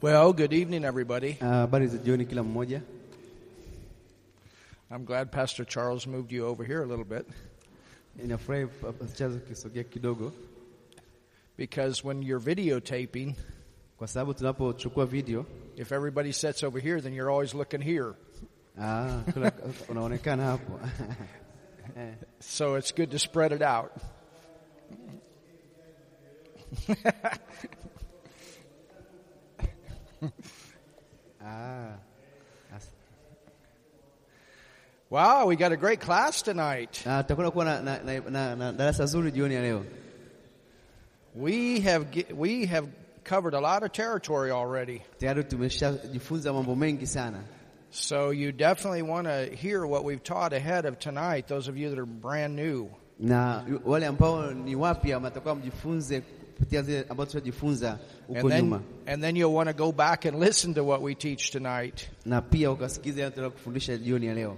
[0.00, 1.38] Well, good evening, everybody.
[1.40, 2.82] Ah, Habari za jioni kila mmoja.
[4.90, 7.26] I'm glad Pastor Charles moved you over here a little bit
[8.18, 10.32] Ninafurahi Pastor Charles kisogea kidogo,
[11.56, 13.34] because when you're videotaping,
[13.98, 18.14] kwa sababu tunapochukua video if everybody sits over here, then you're always looking here.
[18.80, 19.52] ah, kila
[19.88, 20.80] unaonekana hapo
[22.40, 23.90] So it's good to spread it out.
[31.44, 31.92] ah,
[35.10, 37.02] Wow, we got a great class tonight.
[37.06, 39.84] ah, tutakwenda kuwa na, na, na, na, na darasa zuri jioni ya leo.
[41.34, 42.88] We have we have
[43.24, 45.02] covered a lot of territory already.
[45.18, 47.38] Tayari tumeshajifunza mambo mengi sana,
[47.90, 51.88] So you definitely want to hear what we've taught ahead of tonight, those of you
[51.90, 52.90] that are brand new.
[53.20, 56.22] na wale ambao ni wapya matakuwa mjifunze
[56.58, 60.24] kupitia zile ambao tushajifunza huko And nyuma, then, and then you'll want to go back
[60.26, 64.56] and listen to what we teach tonight na pia ukasikiza yale tunataka jioni ya leo,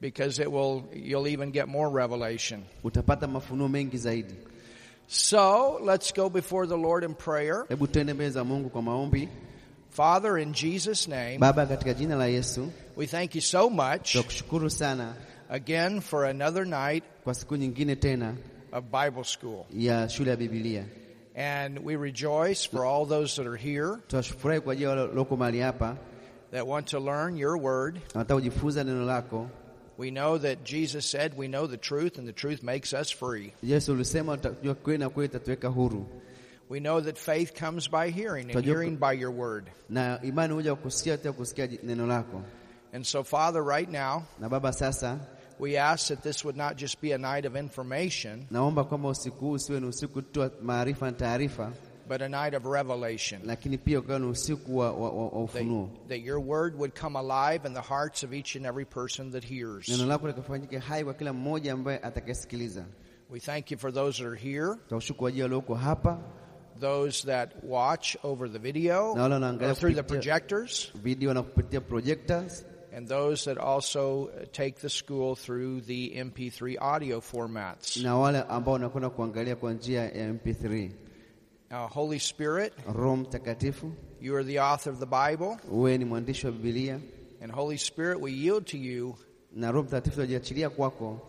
[0.00, 2.62] because it will you'll even get more revelation.
[2.84, 4.34] utapata mafunuo mengi zaidi.
[5.06, 7.64] So let's go before the Lord in prayer.
[7.68, 9.28] Hebu tuende mbele za Mungu kwa maombi.
[9.90, 14.16] Father, in Jesus' name, Baba, katika jina la Yesu we thank you so much
[14.68, 15.14] sana
[15.48, 18.34] again for another night kwa siku nyingine tena
[18.72, 19.64] of Bible school.
[19.76, 20.84] ya shule ya Biblia.
[21.36, 25.60] And we rejoice for all those that are here Tunafurahi kwa ajili ya walioko mahali
[25.60, 25.96] hapa
[26.52, 28.00] that want to learn your word.
[28.14, 29.48] wanataka kujifunza neno lako.
[29.98, 33.52] We know that Jesus said we know the truth and the truth makes us free.
[33.62, 36.06] Yesu ulisema tutajua kweli na kweli itatuweka huru,
[36.68, 39.64] We know that faith comes by hearing and hearing by your word.
[39.90, 42.42] na imani huja kusikia tena kusikia neno lako.
[42.92, 45.18] And so Father, right now, Na Baba, sasa
[45.58, 49.38] we ask that this would not just be a night of information, naomba kwamba usiku
[49.44, 51.72] huu usiwe ni usiku tu wa maarifa na taarifa,
[52.08, 53.40] but a night of revelation.
[53.46, 53.62] That,
[56.08, 59.44] that your word would come alive in the hearts of each and every person that
[59.44, 59.88] hears.
[59.88, 62.84] Neno lako likafanyike hai kwa kila mmoja ambaye atakayesikiliza.
[63.30, 66.18] We thank you for those that are here, Tunashukuru kwa ajili ya walioko hapa
[66.80, 70.90] those that watch over the video na wale or through the projectors,
[72.94, 76.76] video na kupitia projectors and those that also uh, take the school through the MP3
[76.80, 77.96] audio formats.
[78.02, 80.90] na wale ambao wanakwenda kuangalia kwa njia ya MP3.
[81.70, 86.46] Now, Holy Spirit, Roho Mtakatifu, you are the author of the Bible, wewe ni mwandishi
[86.46, 87.00] wa Biblia,
[87.42, 89.16] and Holy Spirit, we yield to you
[89.52, 91.20] na Roho Mtakatifu tunajiachilia kwako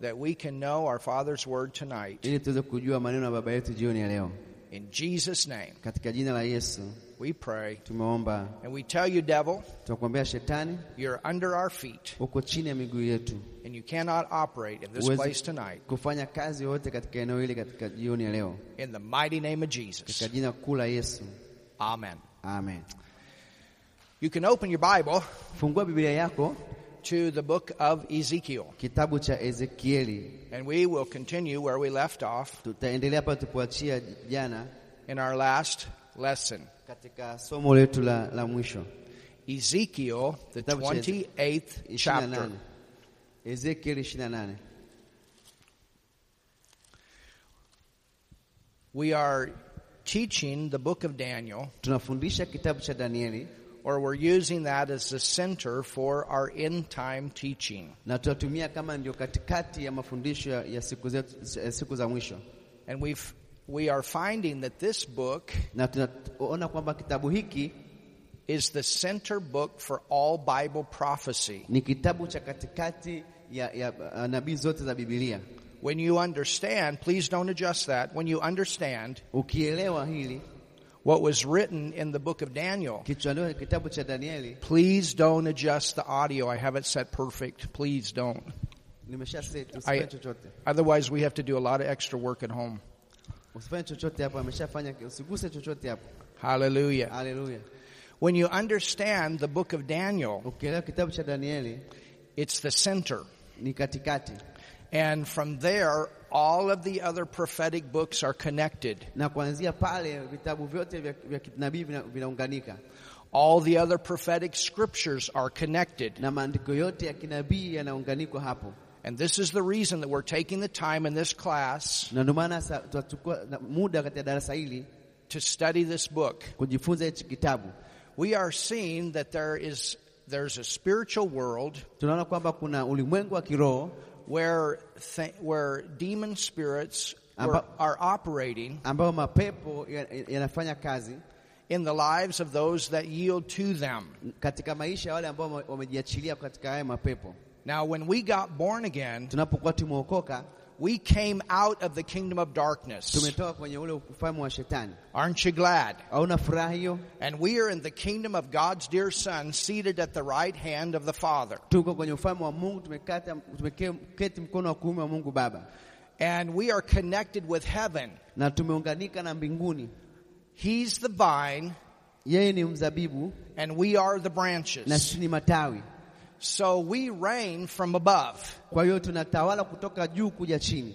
[0.00, 2.24] that we can know our Father's word tonight.
[2.24, 4.30] ili tuweze kujua maneno ya baba yetu jioni ya leo.
[4.70, 6.80] In Jesus' name, Katika jina la Yesu
[7.18, 7.80] we pray.
[7.84, 8.48] tumeomba.
[8.62, 13.38] And we tell you, devil, shetani, you're under our feet, uko chini ya miguu yetu,
[13.64, 15.80] and you cannot operate in this place tonight.
[15.86, 19.70] kufanya kazi yoyote katika eneo hili katika jioni ya leo, In the mighty name of
[19.70, 20.04] Jesus.
[20.04, 21.24] katika jina kuu la Yesu,
[21.78, 22.16] Amen.
[22.42, 22.82] amen.
[24.20, 25.20] You can open your Bible
[25.60, 26.56] Fungua Biblia yako
[27.02, 30.30] to the book of Ezekiel, kitabu cha Ezekieli.
[30.52, 34.66] and we will continue where we left off Tutaendelea pale tulipoachia jana
[35.08, 35.86] in our last
[36.16, 36.60] lesson.
[36.86, 38.84] Katika somo letu la, la mwisho
[39.46, 42.28] Ezekiel, the 28th chapter.
[42.28, 42.50] 28.
[43.44, 44.56] Ezekieli 28.
[48.94, 49.52] We are
[50.04, 53.46] teaching the book of Daniel, Tunafundisha kitabu cha Danieli
[53.84, 57.92] or we're using that as the center for our end time teaching.
[58.06, 62.38] na tutatumia kama ndio katikati ya mafundisho ya siku, zetu, siku za mwisho,
[62.86, 63.22] And we've,
[63.66, 67.72] we are finding that this book na tunaona kwamba kitabu hiki
[68.48, 71.64] is the center book for all Bible prophecy.
[71.68, 75.40] ni kitabu cha katikati ya, ya uh, nabii zote za Biblia.
[75.82, 78.14] When you understand, please don't adjust that.
[78.14, 80.40] When you understand Ukielewa hili
[81.04, 84.04] what was written in the book of Daniel, kichwandio kitabu cha
[84.60, 86.48] please don't adjust the audio.
[86.48, 87.72] I have it set perfect.
[87.72, 88.42] Please don't.
[89.86, 90.08] I-
[90.66, 92.80] Otherwise, we have to do a lot of extra work at home.
[93.54, 96.06] Usifanye chochote hapo, ameshafanya, usiguse chochote hapo.
[96.42, 97.10] Hallelujah.
[97.10, 97.58] Haleluya!
[98.20, 101.78] When you understand the book of Daniel, Ukielewa kitabu cha Danieli
[102.36, 103.20] it's the center.
[103.60, 104.32] ni katikati,
[104.92, 109.06] And from there, all of the other prophetic books are connected.
[109.14, 112.76] na kuanzia pale vitabu vyote vya, vya kinabii vinaunganika
[113.32, 116.18] All the other prophetic scriptures are connected.
[116.20, 118.72] na maandiko yote ya kinabii yanaunganikwa hapo,
[119.06, 122.34] And this is the reason that we're taking the time in this class na ndio
[122.34, 124.84] maana tutachukua muda katika darasa hili
[125.28, 126.44] to study this book.
[126.56, 127.68] kujifunza hichi kitabu.
[128.16, 129.96] We are seeing that there is
[130.28, 133.90] there's a spiritual world Tunaona kwamba kuna ulimwengu wa kiroho
[134.28, 134.78] where
[135.16, 139.86] th- where demon spirits were, are operating ambao mapepo
[140.28, 141.16] yanafanya kazi
[141.68, 144.04] in the lives of those that yield to them.
[144.40, 147.34] katika maisha wale ambao wamejiachilia katika haya mapepo.
[147.66, 150.44] Now, when we got born again, Tunapokuwa tumeokoka,
[150.78, 153.10] we came out of the kingdom of darkness.
[153.12, 154.92] tumetoka kwenye ule ufalme wa shetani.
[155.14, 155.96] Aren't you glad?
[156.10, 156.98] Hauna furaha hiyo?
[157.20, 160.94] And we are in the kingdom of God's dear Son, seated at the right hand
[160.94, 161.58] of the Father.
[161.70, 165.66] Tuko kwenye ufalme wa Mungu, tumekata tumeketi mkono wa kuume wa Mungu Baba,
[166.20, 168.10] And we are connected with heaven.
[168.36, 169.88] na tumeunganika na mbinguni.
[170.54, 171.72] He's the vine,
[172.26, 174.86] Yeye ni mzabibu and we are the branches.
[176.44, 176.74] Sisi ni matawi.
[176.74, 178.38] So we reign from above.
[178.70, 180.94] Kwa hiyo tunatawala kutoka juu kuja chini.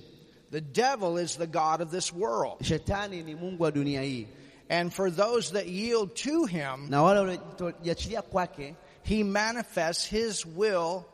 [0.52, 2.62] The devil is the God of this world.
[2.64, 4.28] Shetani ni mungu wa dunia hii,
[4.70, 11.06] And for those that yield to him, na wale waliojiachilia kwake he manifests his will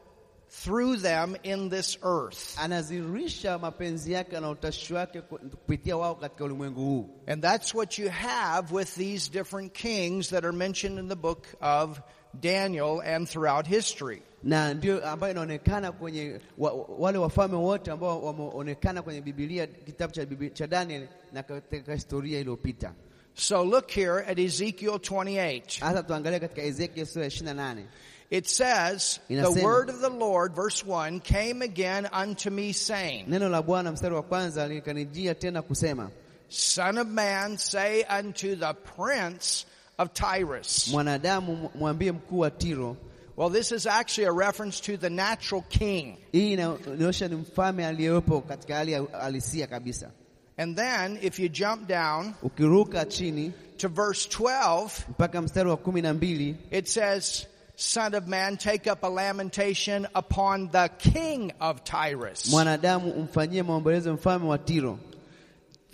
[0.49, 2.57] through them in this earth.
[2.59, 7.09] anazirisha mapenzi yake na utashi wake kupitia wao katika ulimwengu huu.
[7.27, 11.47] And that's what you have with these different kings that are mentioned in the book
[11.61, 11.99] of
[12.41, 14.21] Daniel and throughout history.
[14.43, 20.25] na ndio ambayo inaonekana kwenye wa, wale wafalme wote ambao wameonekana kwenye Biblia, kitabu cha,
[20.25, 22.93] Biblia, cha Daniel na katika historia iliyopita.
[23.33, 25.79] So look here at Ezekiel 28.
[25.79, 27.83] Hasa tuangalie katika Ezekiel sura ya 28.
[28.29, 33.49] It says, The word of the Lord, verse 1, came again unto me saying, Neno
[33.49, 36.09] la Bwana mstari wa kwanza likanijia tena kusema,
[36.49, 39.65] Son of man, say unto the prince
[39.97, 40.87] of Tyrus.
[40.91, 42.97] mwanadamu mwambie mkuu wa Tiro.
[43.37, 46.17] Well, this is actually a reference to the natural king.
[46.31, 50.11] Hii inaonyesha ni mfalme aliyepo katika hali halisia kabisa.
[50.57, 56.01] And then, if you jump down Ukiruka chini to verse 12, mpaka mstari wa kumi
[56.01, 57.45] na mbili it says,
[57.77, 62.49] Son of man, take up a lamentation upon the king of Tyrus.
[62.51, 64.99] mwanadamu umfanyie maombolezo mfalme wa Tiro.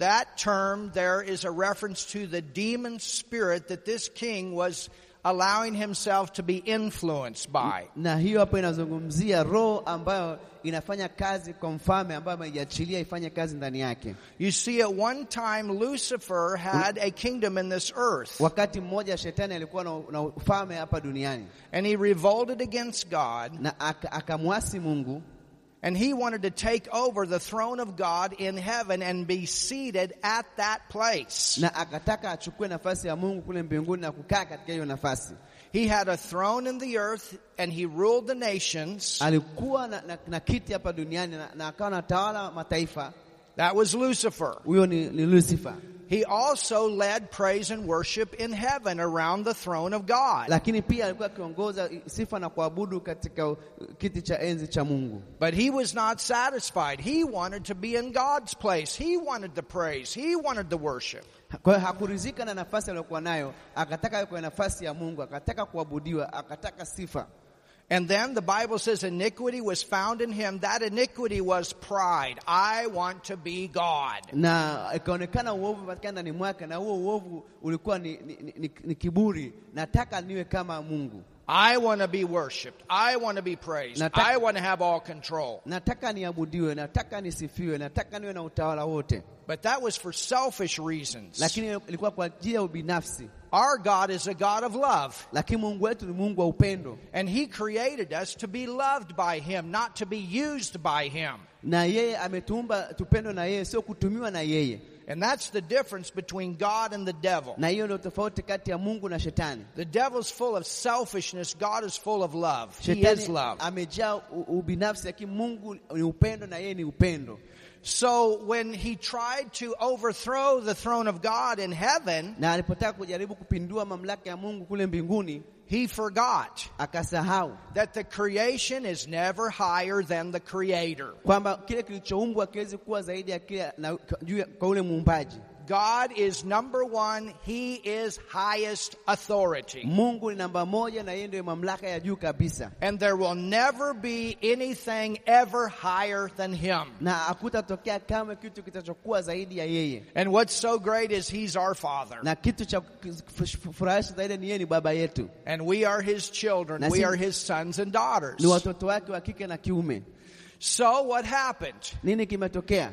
[0.02, 4.90] That term there is a reference to the demon spirit that this king was
[5.24, 7.88] allowing himself to be influenced by.
[7.96, 13.80] na hiyo hapo inazungumzia roho ambayo inafanya kazi kwa mfalme ambayo ameiachilia ifanye kazi ndani
[13.80, 14.16] yake.
[14.40, 19.54] You see, at one time, Lucifer had a kingdom in this earth, Wakati mmoja shetani
[19.56, 23.80] alikuwa na, ufalme hapa duniani and he revolted against God, na
[24.12, 25.22] akamwasi Mungu
[25.84, 30.14] and he wanted to take over the throne of God in heaven and be seated
[30.24, 31.58] at that place.
[31.62, 35.34] na akataka achukue nafasi ya Mungu kule mbinguni na kukaa katika hiyo nafasi.
[35.74, 39.20] He had a throne in the earth, and he ruled the nations.
[39.22, 43.14] Alikuwa na, na, na kiti hapa duniani na, na akawa anatawala mataifa.
[43.56, 44.58] That was Lucifer.
[44.66, 45.74] Huyo ni, ni Lucifer,
[46.12, 50.48] He also led praise and worship in heaven around the throne of God.
[50.50, 53.56] lakini pia alikuwa akiongoza sifa na kuabudu katika
[53.98, 55.22] kiti cha enzi cha Mungu.
[55.40, 57.00] But he was not satisfied.
[57.00, 59.04] He wanted to be in God's place.
[59.04, 60.14] He wanted the praise.
[60.22, 61.24] He wanted the worship.
[61.64, 66.86] Kwa hiyo hakuridhika na nafasi aliyokuwa nayo, akataka awe nafasi ya Mungu, akataka kuabudiwa, akataka
[66.86, 67.28] sifa.
[67.92, 70.60] And then the Bible says iniquity was found in him.
[70.60, 72.40] That iniquity was pride.
[72.48, 74.22] I want to be God.
[74.34, 78.96] Na ikaonekana uovu patikana ndani mwake, na huo uovu ulikuwa ni, ni, ni, ni, ni
[78.96, 82.82] kiburi, nataka niwe kama Mungu, I want to be worshiped.
[82.90, 84.02] I want to be praised.
[84.02, 85.60] Nataka- I want to have all control.
[85.66, 89.24] nataka niabudiwe, nataka nisifiwe, nataka niwe na utawala wote.
[89.48, 91.40] But that was for selfish reasons.
[91.40, 93.30] Lakini ilikuwa kwa ajili ya ubinafsi.
[93.54, 95.28] Our God is a God of love.
[95.34, 99.40] Lakini Mungu wetu ni Mungu wa upendo, And He created us to be loved by
[99.40, 101.36] Him, not to be used by Him.
[101.64, 104.80] na yeye ametuumba tupendwe na yeye, sio kutumiwa na yeye.
[105.08, 107.54] And that's the difference between God and the devil.
[107.58, 109.66] Na hiyo ndio tofauti kati ya Mungu na shetani.
[109.76, 111.54] The devil's full of selfishness.
[111.60, 112.80] God is full of love.
[112.80, 113.60] He is love.
[113.60, 114.16] amejaa
[114.48, 117.40] ubinafsi, lakini Mungu ni upendo na yeye ni upendo.
[117.84, 123.36] So when he tried to overthrow the throne of God in heaven, Na alipotaka kujaribu
[123.36, 130.04] kupindua mamlaka ya Mungu kule mbinguni, he forgot akasahau that the creation is never higher
[130.04, 131.14] than the creator.
[131.26, 135.38] kwamba kile kilichoumbwa kiwezi kuwa zaidi ya kile na juu ya- kwa ule muumbaji.
[135.68, 137.34] God is number one.
[137.44, 139.84] He is highest authority.
[139.86, 144.38] Mungu ni namba moja na yeye mamlaka ya juu kabisa, And there will never be
[144.44, 146.92] anything ever higher than him.
[147.00, 150.04] na hakutatokea kama kitu kitachokuwa zaidi ya yeye.
[150.16, 152.20] And what's so great is he's our father.
[152.24, 152.82] Na kitu cha
[153.74, 156.90] furahisha zaidi ni yeye ni baba yetu, And we are his children.
[156.92, 158.40] We are his sons and daughters.
[158.40, 160.02] ni watoto wake wa kike na kiume.
[160.60, 161.94] So what happened?
[162.04, 162.92] Nini kimetokea?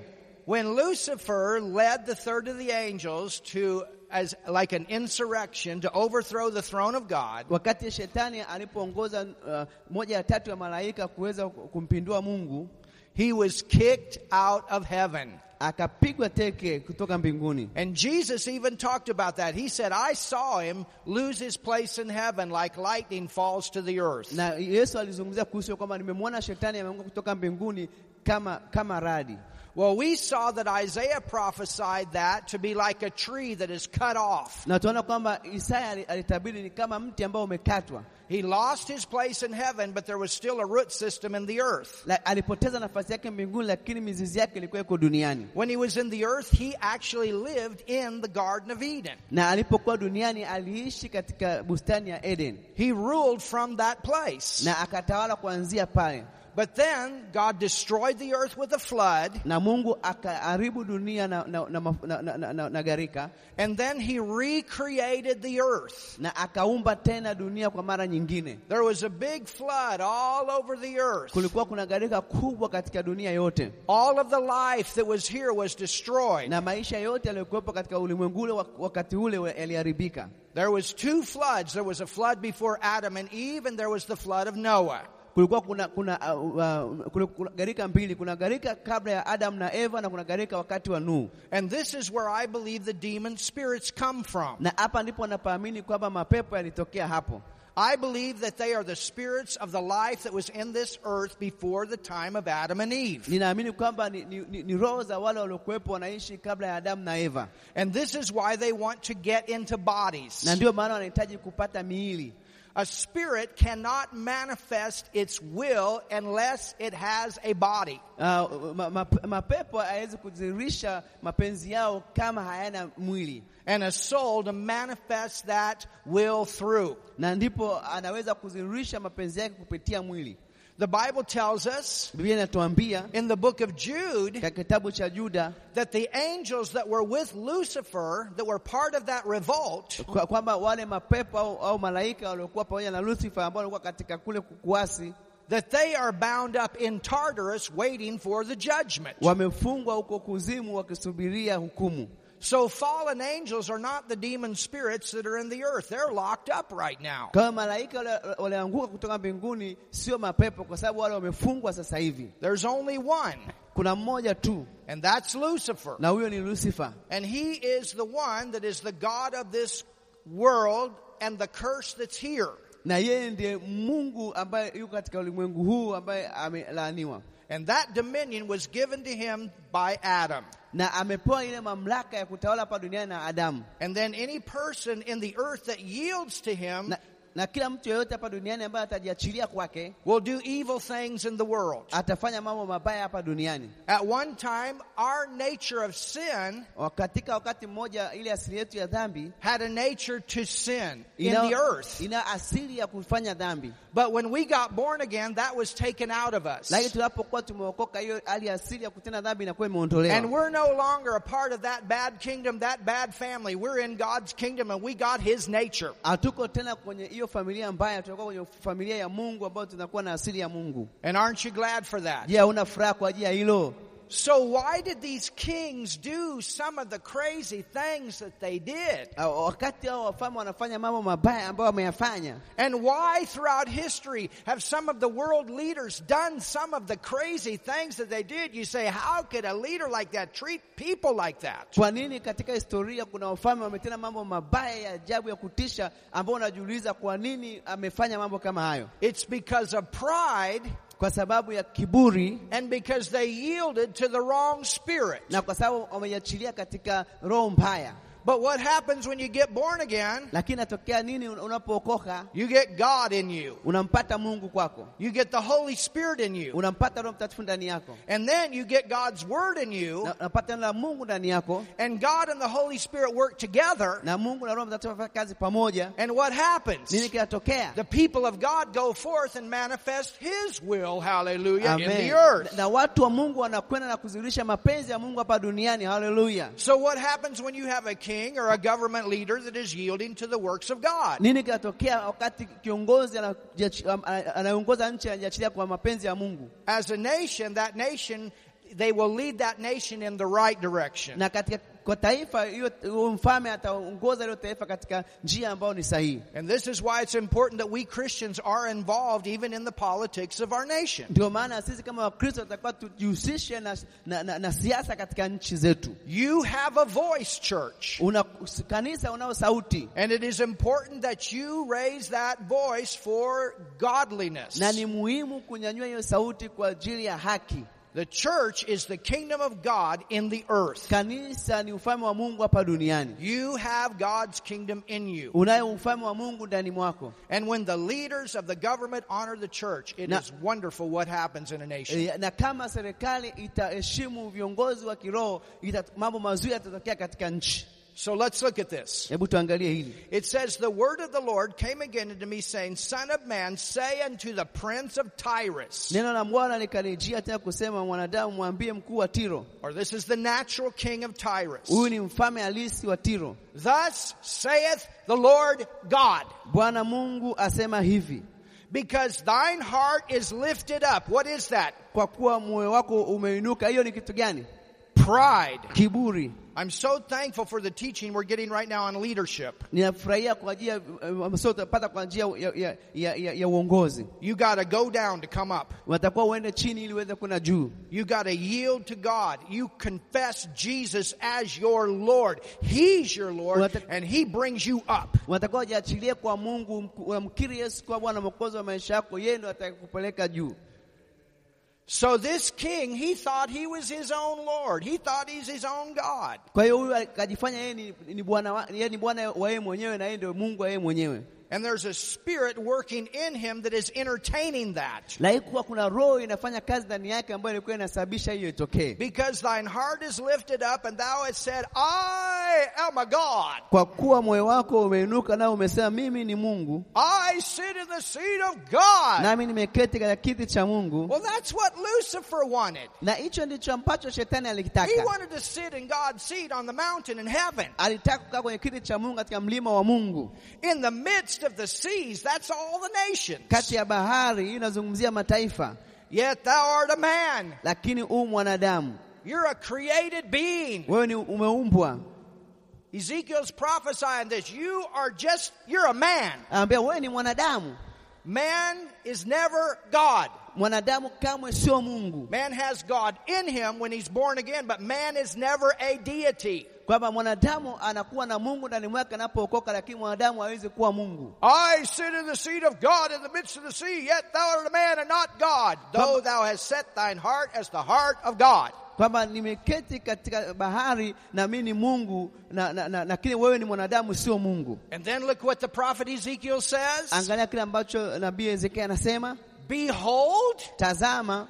[0.48, 6.48] When Lucifer led the third of the angels to as like an insurrection to overthrow
[6.48, 12.22] the throne of God, Wakati shetani alipoongoza uh, moja ya tatu ya malaika kuweza kumpindua
[12.22, 12.68] Mungu,
[13.14, 15.32] he was kicked out of heaven.
[15.60, 17.68] akapigwa teke kutoka mbinguni.
[17.74, 19.54] And Jesus even talked about that.
[19.54, 24.00] He said, I saw him lose his place in heaven like lightning falls to the
[24.00, 24.32] earth.
[24.32, 27.88] Na Yesu alizungumzia kuhusu kwamba nimemwona shetani ameanguka kutoka mbinguni
[28.24, 29.36] kama kama radi.
[29.78, 34.16] Well, we saw that Isaiah prophesied that to be like a tree that is cut
[34.16, 34.66] off.
[34.66, 38.02] Na tunaona kwamba Isaya alitabiri ni kama mti ambao umekatwa.
[38.28, 41.60] He lost his place in heaven, but there was still a root system in the
[41.60, 42.02] earth.
[42.06, 45.46] La, alipoteza nafasi yake mbinguni, lakini mizizi yake ilikuwa iko duniani.
[45.54, 49.16] When he was in the earth, he actually lived in the Garden of Eden.
[49.30, 54.64] Na alipokuwa duniani aliishi katika bustani ya Eden He ruled from that place.
[54.64, 56.24] na akatawala kuanzia pale,
[56.58, 61.68] But then God destroyed the earth with a flood, na Mungu akaharibu dunia na, na,
[61.68, 66.16] na, na, na, na and then he recreated the earth.
[66.18, 68.58] na akaumba tena dunia kwa mara nyingine.
[68.68, 71.32] There was a big flood all over the earth.
[71.32, 75.76] Kulikuwa kuna gharika kubwa katika dunia yote, All of the life that was here was
[75.76, 76.50] destroyed.
[76.50, 80.28] na maisha yote yaliyokuwepo katika ulimwengu ule wak- wakati ule yaliharibika.
[80.54, 81.72] There was two floods.
[81.72, 85.02] There was a flood before Adam and Eve, and there was the flood of Noah.
[85.34, 88.14] Kulikuwa kuna kuna, uh, uh, kuna, kuna gharika mbili.
[88.14, 91.30] Kuna gharika kabla ya Adam na Eva, na kuna gharika wakati wa Nuhu.
[91.50, 94.56] And this is where I believe the demon spirits come from.
[94.60, 97.42] Na hapa ndipo napaamini kwamba mapepo yalitokea hapo.
[97.80, 101.38] I believe that they are the spirits of the life that was in this earth
[101.38, 103.28] before the time of Adam and Eve.
[103.28, 107.16] Ninaamini kwamba ni, ni, ni, ni roho za wale waliokuwepo wanaishi kabla ya Adamu na
[107.18, 110.44] Eva, And this is why they want to get into bodies.
[110.44, 112.32] na ndio maana wanahitaji kupata miili.
[112.80, 118.00] A spirit cannot manifest its will unless it has a body.
[118.16, 124.52] Uh, ma, ma, mapepo hayawezi kudhihirisha mapenzi yao kama hayana mwili, and a soul to
[124.52, 126.96] manifest that will through.
[127.18, 130.36] na ndipo anaweza kudhihirisha mapenzi yake kupitia mwili.
[130.78, 132.12] The Bible tells us
[133.12, 137.34] in the book of Jude katika kitabu cha Juda that the angels that were with
[137.34, 142.64] Lucifer, that were part of that revolt, kwa- kwamba wale mapepo au, au malaika waliokuwa
[142.64, 145.12] pamoja na Lucifer ambao walikuwa katika kule kuasi
[145.48, 149.16] that they are bound up in Tartarus waiting for the judgment.
[152.40, 152.68] Wamefungwa huko kuzimu wakisubiria hukumu.
[152.68, 155.88] So fallen angels are not the demon spirits that are in the earth.
[155.88, 157.30] They're locked up right now.
[157.32, 162.32] Kama malaika walianguka kutoka mbinguni, sio mapepo, kwa sababu wale wamefungwa sasa hivi.
[162.40, 163.38] There's only one,
[163.74, 165.96] Kuna mmoja tu, and that's Lucifer.
[165.98, 169.84] na huyo ni Lucifer, And he is the one that is the God of this
[170.26, 172.50] world and the curse that's here.
[172.84, 178.70] na yeye ndiye Mungu ambaye yuko katika ulimwengu huu ambaye amelaaniwa And that dominion was
[178.70, 180.44] given to him by Adam.
[180.72, 185.20] Na amepewa ile mamlaka ya kutawala hapa duniani na Adamu, And then any person in
[185.20, 186.96] the earth that yields to him na,
[187.38, 191.44] na kila mtu yeyote hapa duniani ambaye atajiachilia kwake will do evil things in the
[191.44, 191.82] world.
[191.92, 193.70] atafanya mambo mabaya hapa duniani.
[193.86, 196.64] At one time, our nature of sin
[196.94, 201.54] Katika wakati mmoja, ile asili yetu ya dhambi had a nature to sin in the
[201.54, 202.00] earth.
[202.00, 206.34] ina asili ya kufanya dhambi, But when we got born again, that was taken out
[206.34, 206.70] of us.
[206.70, 211.20] lakini tunapokuwa tumeokoka, hiyo hali asili ya kutenda dhambi inakuwa And we're no longer a
[211.20, 213.54] part of that bad kingdom, that bad family.
[213.56, 215.92] We're in God's kingdom and we got His nature.
[216.02, 220.38] hatuko tena kwenye hiyo familia mbaya, tunakuwa kwenye familia ya Mungu ambayo tunakuwa na asili
[220.38, 220.88] ya Mungu.
[221.02, 222.26] And aren't you glad for that?
[222.28, 223.74] Je, hauna furaha kwa ajili ya hilo?
[224.10, 229.08] So why did these kings do some of the crazy things that they did?
[229.18, 234.88] Ah, Wakati hao wafalme wanafanya mambo mabaya ambayo wameyafanya, And why throughout history have some
[234.88, 238.54] of the world leaders done some of the crazy things that they did?
[238.54, 241.74] You say, how could a leader like that treat people like that?
[241.74, 246.94] kwa nini katika historia kuna wafalme wametenda mambo mabaya ya ajabu ya kutisha, ambao unajiuliza
[246.94, 248.88] kwa nini amefanya mambo kama hayo?
[249.00, 254.64] It's because of pride Kwa sababu ya kiburi and because they yielded to the wrong
[254.64, 255.22] spirit.
[255.30, 257.94] na kwa sababu wamejiachilia katika roho mbaya.
[258.24, 260.28] But what happens when you get born again?
[260.32, 262.26] Lakini natokea nini unapookoka?
[262.34, 263.56] You get God in you.
[263.64, 266.52] Unampata Mungu kwako, You get the Holy Spirit in you.
[266.56, 270.02] unampata Roho Mtakatifu ndani yako, And then you get God's Word in you.
[270.20, 274.00] unapata neno Mungu ndani yako, And God and the Holy Spirit work together.
[274.02, 275.92] na Mungu na Roho Mtakatifu wanafanya kazi pamoja.
[275.98, 276.92] And what happens?
[276.92, 277.72] Nini kinatokea?
[277.74, 282.52] The people of God go forth and manifest His will, hallelujah, in the earth.
[282.56, 285.84] Na watu wa Mungu wanakwenda na kudhihirisha mapenzi ya Mungu hapa duniani.
[285.84, 286.50] Haleluya!
[286.56, 290.14] So what happens when you have a king or a government leader that is yielding
[290.14, 291.20] to the works of God?
[291.20, 296.50] Nini kinatokea wakati kiongozi anajiachi- am- ana- anayeongoza nchi anajiachilia kwa mapenzi ya Mungu?
[296.66, 298.30] As a nation, that nation,
[298.76, 301.18] they will lead that nation in the right direction.
[301.18, 302.70] Na katika kwa taifa hiyo,
[303.12, 306.22] mfalme ataongoza hilo taifa katika njia ambayo ni sahihi.
[306.34, 310.40] And this is why it's important that we Christians are involved even in the politics
[310.40, 311.06] of our nation.
[311.10, 313.76] Ndio maana sisi kama Wakristo tutakuwa tujihusishe na,
[314.06, 315.90] na, na, na siasa katika nchi zetu.
[316.06, 318.00] You have a voice, church.
[318.00, 318.24] Una
[318.68, 324.56] kanisa unao sauti, And it is important that you raise that voice for godliness.
[324.56, 327.64] na ni muhimu kunyanyua hiyo sauti kwa ajili ya haki.
[327.94, 330.88] The church is the kingdom of God in the earth.
[330.88, 333.16] Kanisa ni ufalme wa Mungu hapa duniani.
[333.18, 335.30] You have God's kingdom in you.
[335.32, 337.12] Unayo ufalme wa Mungu ndani mwako.
[337.30, 341.08] And when the leaders of the government honor the church, it Na- is wonderful what
[341.08, 341.98] happens in a nation.
[341.98, 347.66] E, na kama serikali itaheshimu viongozi wa kiroho ita, mambo mazuri yatatokea katika nchi.
[348.00, 349.08] So let's look at this.
[349.10, 349.92] Hebu tuangalie hili.
[350.12, 353.56] It says, The word of the Lord came again unto me, saying, Son of man,
[353.56, 358.96] say unto the prince of Tyrus, Neno la Bwana likanijia tena kusema, mwanadamu, mwambie mkuu
[358.96, 359.46] wa Tiro.
[359.62, 361.68] or this is the natural king of Tyrus.
[361.68, 363.36] Huyu ni mfalme halisi wa Tiro.
[363.56, 368.22] Thus saith the Lord God, Bwana Mungu asema hivi,
[368.70, 371.08] because thine heart is lifted up.
[371.08, 371.74] What is that?
[371.92, 373.68] kwa kuwa moyo wako umeinuka.
[373.68, 374.44] Hiyo ni kitu gani?
[374.94, 375.68] Pride.
[375.72, 376.30] Kiburi.
[376.60, 379.64] I'm so thankful for the teaching we're getting right now on leadership.
[379.72, 384.06] Ninafurahia kwa ajili ya eh, masomo tutapata kwa njia ya, ya, ya, ya, ya uongozi.
[384.20, 385.72] You got to go down to come up.
[385.86, 387.70] Unatakuwa uende chini ili uweze kuna juu.
[387.90, 389.38] You got to yield to God.
[389.50, 392.40] You confess Jesus as your Lord.
[392.62, 395.16] He's your Lord, and He brings you up.
[395.28, 400.28] Unatakiwa ujiachilie kwa Mungu, unamkiri Yesu kuwa Bwana mwokozi wa maisha yako, yeye ndo atakupeleka
[400.28, 400.54] juu.
[401.90, 404.84] So this king, he thought he was his own Lord.
[404.84, 406.38] He thought he's his own God.
[411.50, 415.16] And there's a spirit working in him that is entertaining that.
[415.18, 418.94] Na kuna roho inafanya kazi ndani yake ambayo ilikuwa inasababisha hiyo itokee.
[418.94, 423.62] Because thine heart is lifted up, and thou hast said, I am a God.
[423.70, 428.40] Kwa kuwa moyo wako umeinuka nao umesema mimi ni Mungu, I sit in the seat
[428.50, 429.22] of God.
[429.22, 431.08] nami nimeketi katika kiti cha Mungu.
[431.10, 432.90] Well, that's what Lucifer wanted.
[433.02, 437.18] Na hicho ndicho ambacho shetani He wanted to sit in God's seat on the mountain
[437.18, 437.66] in heaven.
[437.78, 441.66] Alitaka kukaa kwenye kiti cha Mungu katika mlima wa Mungu, In the midst of the
[441.66, 443.40] seas, that's all the nations.
[443.48, 444.54] kati ya bahari.
[444.56, 445.76] Inazungumzia mataifa,
[446.10, 447.54] Yet thou art a man.
[447.64, 450.84] lakini mwanadamu, You're a created being.
[450.88, 451.98] wewe ni umeumbwa.
[452.92, 454.50] Ezekiel's prophesying this.
[454.50, 456.32] You are just, you're a man.
[456.50, 457.76] Anambia wewe ni mwanadamu.
[458.24, 460.30] Man is never God.
[460.56, 465.16] Mwanadamu kamwe sio Mungu, Man has God in him when he's born again, but man
[465.16, 466.66] is never a deity.
[466.88, 471.34] Kwamba mwanadamu anakuwa na Mungu ndani mwake anapookoka, lakini mwanadamu hawezi kuwa Mungu.
[471.42, 474.50] I sit in the seat of God in the midst of the sea, yet thou
[474.58, 478.16] art a man and not God, though thou hast set thine heart as the heart
[478.24, 478.70] of God.
[478.96, 484.14] Kwamba nimeketi katika bahari na mimi ni Mungu na, na, na, lakini wewe ni mwanadamu
[484.14, 484.78] sio Mungu.
[484.90, 487.12] And then look what the prophet Ezekiel says.
[487.12, 489.36] Angalia kile ambacho nabii Ezekia anasema,
[489.68, 491.46] Behold, tazama,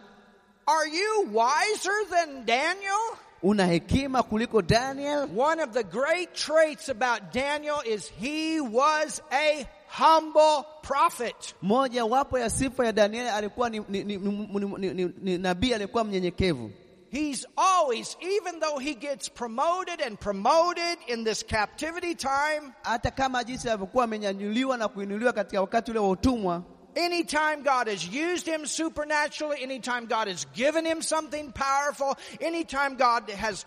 [0.67, 3.17] are you wiser than Daniel?
[3.43, 5.29] Una hekima kuliko Daniel.
[5.37, 11.55] One of the great traits about Daniel is he was a humble prophet.
[11.63, 15.75] Moja wapo ya sifa ya Danieli alikuwa ni, ni, ni, ni, ni, ni, ni nabii
[15.75, 16.71] alikuwa mnyenyekevu.
[17.11, 23.45] He's always, even though he gets promoted and promoted in this captivity time, Hata kama
[23.45, 26.63] jinsi alivyokuwa amenyanyuliwa na kuinuliwa katika wakati ule wa utumwa,
[26.99, 33.31] anytime God has used him supernaturally, anytime God has given him something powerful, anytime God
[33.31, 33.65] has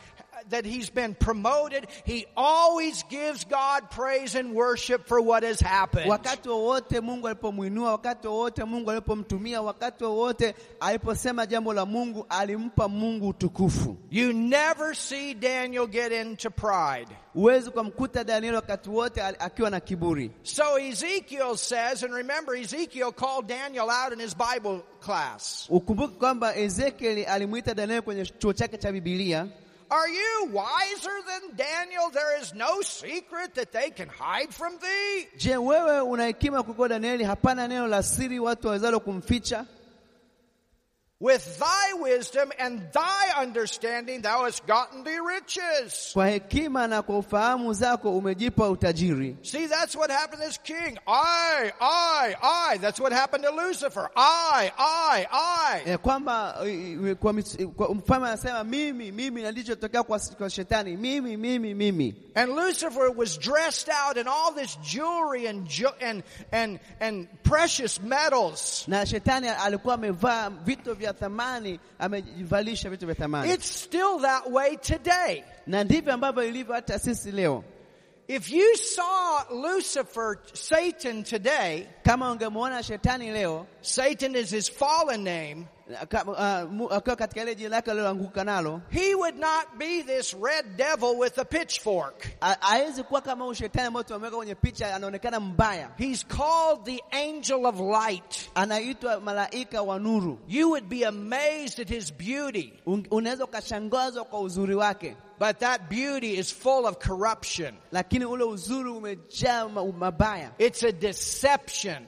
[0.49, 6.09] that he's been promoted, he always gives God praise and worship for what has happened.
[6.11, 12.87] wakati wowote Mungu alipomwinua, wakati wowote Mungu alipomtumia, wakati wowote aliposema jambo la Mungu, alimpa
[12.87, 13.97] Mungu utukufu.
[14.11, 17.07] You never see Daniel get into pride.
[17.33, 20.31] Huwezi ukamkuta Danieli wakati wote akiwa na kiburi.
[20.43, 25.67] So Ezekiel says, and remember, Ezekiel called Daniel out in his Bible class.
[25.69, 29.47] Ukumbuke kwamba Ezekieli alimwita Danieli kwenye chuo chake cha Biblia,
[29.91, 32.09] Are you wiser than Daniel?
[32.13, 35.27] There is no secret that they can hide from thee.
[35.37, 37.23] je, wewe una hekima kuliko Danieli?
[37.25, 39.65] Hapana neno la siri watu wawezalo kumficha.
[41.21, 46.09] With thy wisdom and thy understanding thou hast gotten thee riches.
[46.13, 49.37] Kwa hekima na kwa ufahamu zako umejipa utajiri.
[49.43, 50.97] See, that's what happened to this king.
[51.07, 52.77] I, I, I.
[52.77, 54.09] That's what happened to Lucifer.
[54.15, 55.81] I, I, I.
[55.85, 60.97] Eh, eh, eh, kwa, mis- kwa mfalme anasema mimi mimi, na ndichotokea kwa, kwa shetani
[60.97, 62.15] mimi mimi mimi.
[62.35, 65.67] And Lucifer was dressed out in all this jewelry and,
[66.01, 68.85] and, and, and precious metals.
[68.87, 74.77] Na shetani alikuwa amevaa vito vya thamani, amejivalisha vitu vya thamani, It's still that way
[74.77, 75.43] today.
[75.67, 77.63] na ndivyo ambavyo ilivyo hata sisi leo.
[78.27, 85.67] If you saw Lucifer, Satan today, Kama ungemwona shetani leo Satan is his fallen name,
[86.09, 86.23] ka-
[86.65, 90.33] uh, mu- uh, akiwa katika ile jina lake aliloanguka nalo, he would not be this
[90.43, 92.27] red devil with a pitchfork.
[92.41, 95.89] ha- hawezi kuwa kama huyu shetani ambao tumeweka kwenye picha, anaonekana mbaya.
[95.97, 98.49] He's called the angel of light.
[98.55, 100.39] Anaitwa malaika wa nuru.
[100.47, 105.81] You would be amazed at his beauty, Un- Unaweza ukashangazwa kwa uzuri wake, but that
[105.89, 107.73] beauty is full of corruption.
[107.91, 112.07] lakini ule uzuri umejaa ma- mabaya, It's a deception.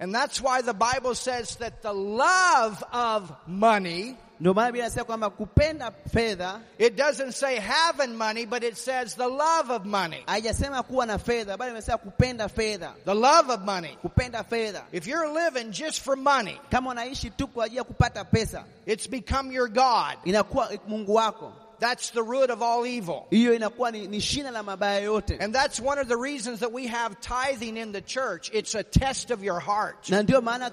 [0.00, 0.14] Ni, ni uongo.
[0.14, 5.04] And that's why the Bible says that the love of money, Ndio maana Biblia inasema
[5.04, 10.22] kwamba kupenda fedha, it doesn't say having money, but it says the love of money.
[10.26, 13.96] haijasema kuwa na fedha, bali imesema kupenda fedha, The love of money.
[14.02, 14.82] kupenda fedha.
[14.92, 19.08] If you're living just for money, Kama unaishi tu kwa ajili ya kupata pesa, it's
[19.10, 20.18] become your God.
[20.24, 21.52] inakuwa Mungu wako.
[21.78, 23.26] That's the root of all evil.
[23.30, 26.72] Hiyo inakuwa ni, ni shina la mabaya yote, And that's one of the reasons that
[26.72, 28.50] we have tithing in the church.
[28.54, 30.08] It's a test of your heart.
[30.10, 30.70] na ndio maana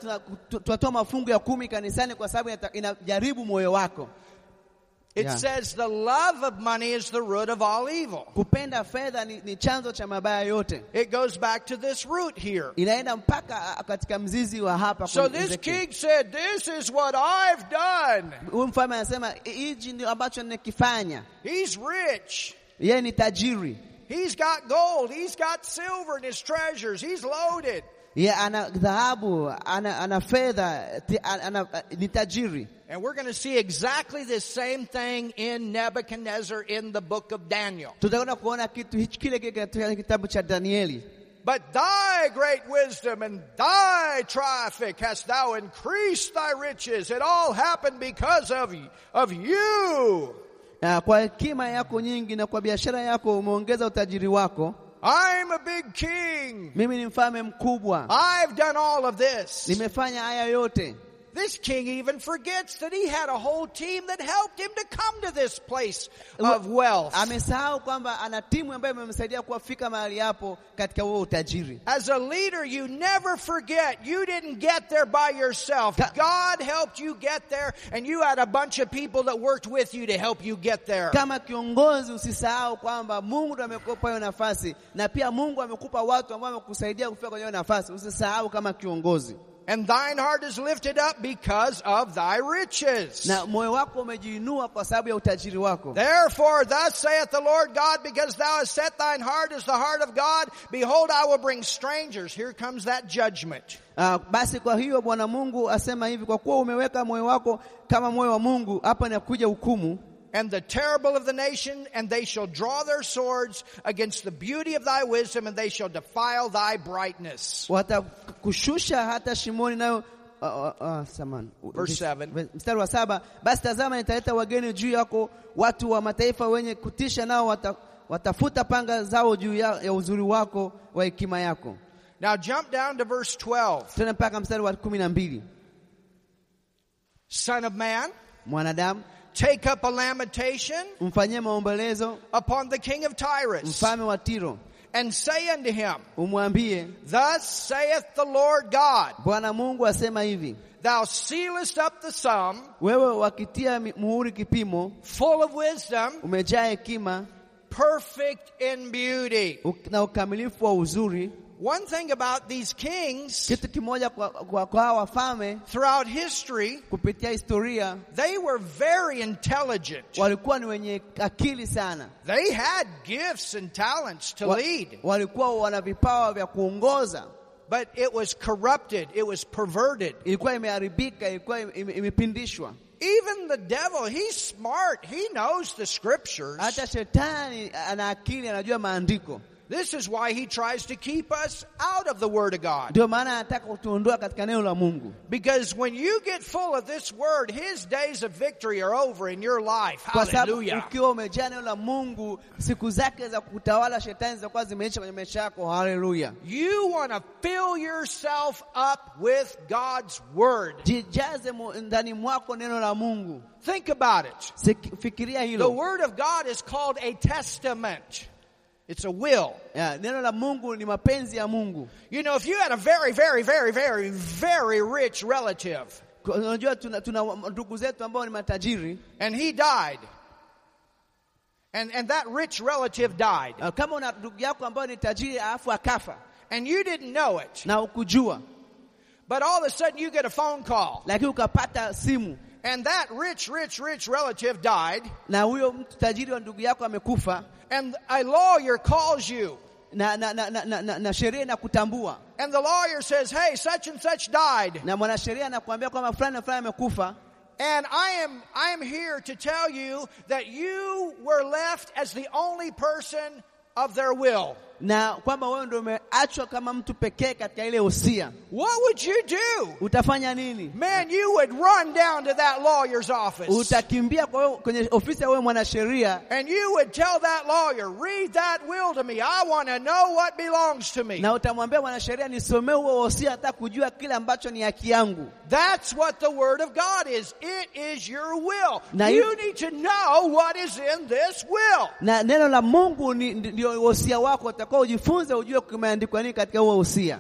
[0.64, 4.10] tunatoa mafungu ya kumi kanisani, kwa sababu inajaribu moyo wako.
[5.16, 5.36] It Yeah.
[5.36, 8.26] says the love of money is the root of all evil.
[8.36, 12.72] Kupenda fedha ni, ni chanzo cha mabaya yote, It goes back to this root here.
[12.76, 15.08] inaenda mpaka katika mzizi wa hapa.
[15.08, 18.32] So this king said, This is what I've done.
[18.52, 21.24] Huyu mfalme anasema hichi ndio ambacho nimekifanya.
[21.44, 22.56] He's rich.
[22.80, 23.78] Yeye ni tajiri,
[24.10, 25.12] He's got gold.
[25.12, 27.02] He's got silver in his treasures.
[27.02, 27.84] He's loaded.
[28.16, 32.68] Yeye ana dhahabu, ana, ana fedha, ana, ni tajiri.
[32.90, 37.50] And we're going to see exactly the same thing in Nebuchadnezzar in the book of
[37.50, 37.96] Daniel.
[38.00, 41.02] Tutakwenda kuona kitu hichi kile kile katika kitabu cha Danieli.
[41.46, 47.10] But thy great wisdom and thy traffic hast thou increased thy riches.
[47.12, 48.74] It all happened because of,
[49.14, 50.36] of you.
[51.06, 54.76] Kwa hekima yako nyingi na kwa biashara yako umeongeza utajiri wako.
[55.06, 56.72] I'm a big king.
[56.76, 59.68] Mimi ni mfalme mkubwa, I've done all of this.
[59.68, 60.96] nimefanya haya yote.
[61.34, 65.22] This king even forgets that he had a whole team that helped him to come
[65.22, 67.14] to this place of wealth.
[67.16, 71.80] Amesahau kwamba ana timu ambayo imemsaidia kuwafika mahali hapo katika huo utajiri.
[71.86, 75.98] As a leader, you never forget you didn't get there by yourself.
[75.98, 79.94] God helped you get there, and you had a bunch of people that worked with
[79.94, 81.10] you to help you get there.
[81.12, 86.50] Kama kiongozi, usisahau kwamba Mungu ndo amekupa hiyo nafasi, na pia Mungu amekupa watu ambao
[86.54, 87.92] wamekusaidia kufika kwenye hiyo nafasi.
[87.92, 89.36] Usisahau kama kiongozi,
[89.68, 93.26] And thine heart is lifted up because of thy riches.
[93.26, 95.94] na moyo wako umejiinua kwa sababu ya utajiri wako.
[95.94, 100.02] Therefore, thus saith the Lord God, because thou hast set thine heart as the heart
[100.02, 102.34] of God, behold, I will bring strangers.
[102.34, 103.80] Here comes that judgment.
[103.98, 108.32] Uh, basi kwa hiyo Bwana Mungu asema hivi, kwa kuwa umeweka moyo wako kama moyo
[108.32, 109.98] wa Mungu, hapa inakuja hukumu
[110.34, 114.74] and the terrible of the nation, and they shall draw their swords against the beauty
[114.76, 117.68] of thy wisdom, and they shall defile thy brightness.
[117.70, 120.04] watakushusha hata shimoni nayo
[120.42, 121.72] uh, uh, uh.
[121.74, 122.04] Verse
[122.56, 127.48] mstari wa saba basi tazama nitaleta wageni juu yako watu wa mataifa wenye kutisha nao
[127.48, 127.76] wata,
[128.10, 131.78] watafuta panga zao juu ya, ya uzuri wako wa hekima yako
[132.22, 133.84] Now jump down to verse 12.
[133.96, 135.44] tena mpaka mstari wa kumi na mbili
[137.28, 138.12] Son of man,
[138.46, 140.86] mwanadamu take up a lamentation
[142.34, 144.60] upon the king of Tyrus, mfalme wa Tiro
[144.94, 145.96] and say unto him,
[147.06, 149.80] Thus saith the Lord God, Mungu
[150.24, 156.12] hivi Thou sealest up the sum, wewe wakitia mi- muhuri kipimo full of wisdom,
[157.70, 159.60] perfect in beauty.
[161.60, 164.94] U- na ukamilifu wa uzuri One thing about these kings kitu kimoja kwa, kwa, kwa
[164.94, 170.18] wafalme throughout history, kupitia historia they were very intelligent.
[170.18, 175.82] walikuwa ni wenye akili sana They had gifts and talents to Wa- lead, walikuwa wana
[175.82, 177.24] vipawa vya kuongoza
[177.70, 180.16] but it was corrupted, it was perverted.
[180.26, 185.06] ilikuwa imeharibika ilikuwa imepindishwa Even the devil, he's smart.
[185.06, 186.58] He knows the scriptures.
[189.70, 191.66] Hata shetani ana akili anajua maandiko This is why he tries to keep us
[191.98, 192.90] out of the Word of God.
[192.90, 197.14] ndio maana anataka kutuondoa katika neno la mungu Because when you get full of this
[197.14, 200.12] Word, His days of victory are over in your life.
[200.12, 200.88] kwa sababu Hallelujah.
[200.88, 205.70] ukiwa umejaa neno la mungu siku zake za kutawala shetani zitakuwa zimeisha kwenye maisha yako
[205.70, 208.62] haleluya You want to fill yourself
[208.94, 210.76] up with God's Word.
[210.84, 214.54] jijaze ndani mwako neno la mungu Think about it.
[215.58, 218.28] The Word of God is called a testament.
[218.94, 219.56] It's a will.
[219.76, 223.12] ya, neno la mungu ni mapenzi ya mungu You know, if you had a very,
[223.12, 229.36] very, very, very, very rich relative, Unajua tuna, tuna ndugu zetu ambao ni matajiri and
[229.36, 230.00] he died.
[231.74, 233.56] And, and that rich relative died.
[233.62, 236.16] Ah, kama una ndugu yako ambao ni tajiri alafu akafa
[236.52, 237.66] And you didn't know it.
[237.66, 238.42] na ukujua,
[239.28, 241.02] But all of a sudden you get a phone call.
[241.06, 245.04] lakini ukapata simu And that rich, rich, rich relative died.
[245.30, 249.58] na huyo tajiri wa ndugu yako amekufa, And a lawyer calls you.
[249.92, 253.88] na, na, na, na, na, na, na sheria inakutambua And the lawyer says, hey, such
[253.88, 254.82] and such died.
[254.86, 257.16] na mwanasheria anakuambia kwamba fulani na fulani amekufa,
[257.60, 262.28] And I am, I am here to tell you that you were left as the
[262.34, 263.44] only person
[263.78, 264.56] of their will.
[264.82, 268.32] Na kwamba wewe ndio umeachwa kama mtu pekee katika ile usia.
[268.52, 269.70] What would you do?
[269.82, 270.72] Utafanya nini?
[270.76, 273.52] Man, you would run down to that lawyer's office.
[273.52, 278.62] Utakimbia kwa kwenye ofisi ya wewe mwanasheria And you would tell that lawyer, read that
[278.70, 279.22] will to me.
[279.22, 281.20] I want to know what belongs to me.
[281.20, 285.32] na utamwambia mwanasheria nisomee huo usia, hata kujua kile ambacho ni haki yangu.
[285.50, 287.36] That's what the Word of God is.
[287.42, 288.82] It is your will.
[288.94, 291.88] Now you need to know what is in this will.
[292.02, 294.52] Na neno la Mungu ndio usia wako,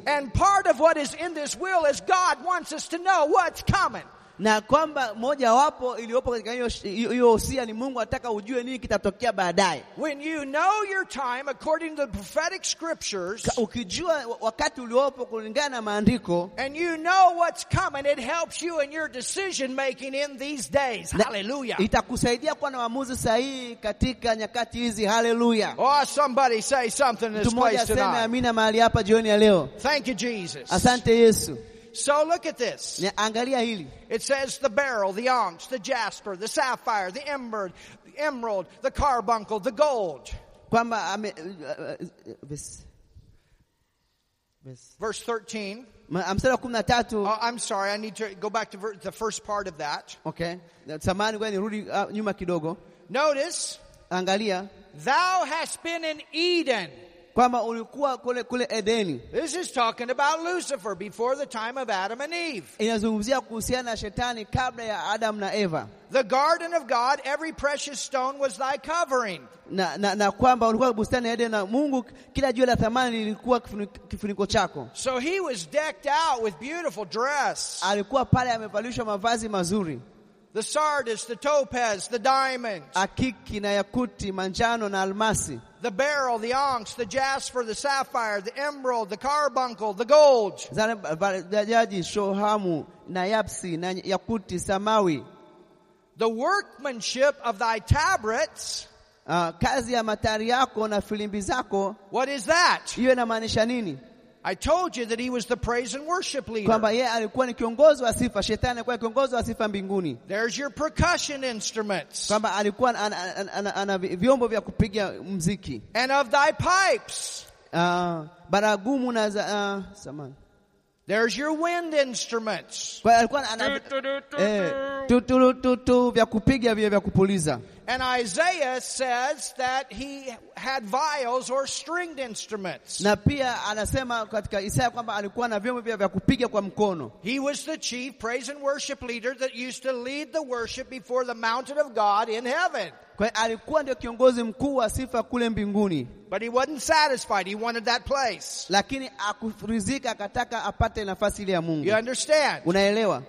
[0.06, 3.64] And part of what is in this will is God wants us to know what's
[3.64, 4.04] coming.
[4.40, 6.52] Na kwamba moja wapo iliyopo katika
[6.84, 9.84] hiyo usia ni Mungu anataka ujue nini kitatokea baadaye.
[9.98, 15.82] When you know your time according to the prophetic scriptures, Ukijua wakati uliopo kulingana na
[15.82, 20.70] maandiko and you know what's coming, it helps you in your decision making in these
[20.72, 21.12] days.
[21.12, 21.80] Hallelujah.
[21.82, 25.06] itakusaidia kuwa na maamuzi sahihi katika nyakati hizi.
[25.06, 25.76] Haleluya!
[25.78, 28.16] Oh, somebody say something in this mmoja place tonight.
[28.24, 29.70] amina mahali hapa jioni ya leo.
[29.78, 30.72] Thank you, Jesus.
[30.74, 31.58] Asante Yesu.
[31.94, 33.00] So look at this.
[33.18, 37.72] Angalia hili It says the beryl, the onyx, the jasper, the sapphire, the emerald,
[38.06, 40.30] the emerald, the carbuncle, the gold.
[40.72, 41.96] kwamba ame, uh, uh,
[42.44, 42.84] verse-
[44.66, 45.86] verse- Verse 13.
[46.10, 48.78] ma- mstari wa kumi na tatu Oh, I'm sorry, I need to go back to
[48.78, 50.18] ver- the first part of that.
[50.26, 50.60] okay,
[51.00, 52.78] samani, ngoja nirudi uh, nyuma kidogo.
[53.10, 53.78] Notice,
[54.10, 56.90] Angalia thou hast been in Eden.
[57.34, 59.20] Kwamba ulikuwa kule kule Edeni.
[59.32, 62.66] This is talking about Lucifer before the time of Adam and Eve.
[62.80, 68.00] Inazungumzia kuhusiana na shetani kabla ya Adam na Eva, The garden of God, every precious
[68.00, 69.42] stone was thy covering.
[69.72, 73.60] na, na, na kwamba ulikuwa bustani ya Edeni na Mungu, kila jiwe la thamani lilikuwa
[74.10, 74.90] kifuniko, chako.
[74.94, 77.82] So he was decked out with beautiful dress.
[77.84, 80.00] Alikuwa pale amevalishwa mavazi mazuri,
[80.54, 86.54] The sardis, the topaz, the diamonds, akiki na yakuti, manjano na almasi, the beryl, the
[86.54, 90.58] onyx, the jasper, the sapphire, the emerald, the carbuncle, the gold.
[90.72, 95.24] zale jaji, shohamu na yapsi na yakuti, samawi.
[96.16, 98.88] The workmanship of thy tabrets.
[99.28, 102.86] Uh, kazi ya matari yako na filimbi zako, What is that?
[102.96, 103.98] hiyo inamaanisha nini?
[104.46, 106.66] I told you that he was the praise and worship leader.
[106.70, 110.72] Kwamba yeye alikuwa ni kiongozi wa sifa, shetani alikuwa kiongozi wa sifa mbinguni, There's your
[110.74, 112.28] percussion instruments.
[112.28, 117.46] kwamba alikuwa ana, ana, ana, ana vyombo vya kupiga mziki And of thy pipes.
[117.74, 120.34] uh, baragumu na za, uh, samani.
[121.08, 123.02] There's your wind instruments.
[123.06, 123.80] Alikuwa ana
[126.14, 127.60] vya kupiga vya kupuliza.
[127.88, 133.02] And Isaiah says that he had viols or stringed instruments.
[133.02, 137.12] Na pia anasema katika Isaya kwamba alikuwa na vyombo vya vya kupiga kwa mkono.
[137.24, 141.26] He was the chief praise and worship leader that used to lead the worship before
[141.26, 142.92] the mountain of God in heaven.
[143.18, 147.48] Kwa alikuwa ndio kiongozi mkuu wa sifa kule mbinguni, But he wasn't satisfied.
[147.48, 148.66] He wanted that place.
[148.70, 151.86] lakini akurizika, akataka apate nafasi ile ya Mungu.
[151.88, 152.62] You understand?
[152.66, 153.24] Unaelewa?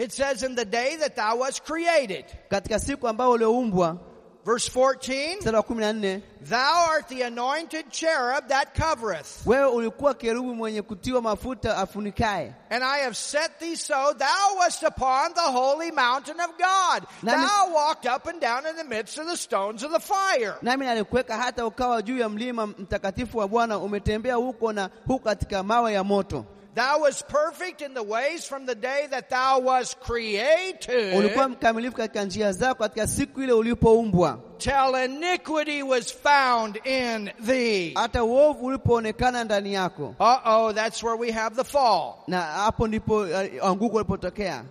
[0.00, 3.96] It says, In the day that thou wast created, Katika siku ambayo ulioumbwa,
[4.44, 9.46] verse 14, mstari wa kumi na nne thou art the anointed cherub that covereth.
[9.46, 14.82] wewe ulikuwa kerubi mwenye kutiwa mafuta afunikaye, And I have set thee so, thou wast
[14.82, 17.06] upon the holy mountain of God.
[17.22, 20.54] Thou walked up and down in the midst of the stones of the fire.
[20.62, 25.62] nami nalikuweka hata ukawa juu ya mlima mtakatifu wa Bwana, umetembea huko na huko katika
[25.62, 26.44] mawe ya moto.
[26.74, 31.96] Thou wast perfect in the ways from the day that thou wast created Ulikuwa mkamilifu
[31.96, 37.92] katika njia zako katika siku ile ulipoumbwa, till iniquity was found in thee.
[37.94, 42.12] hata uovu ulipoonekana ndani yako, Uh-oh, that's where we have the fall.
[42.26, 43.28] na hapo ndipo uh,
[43.68, 44.64] anguko lilipotokea.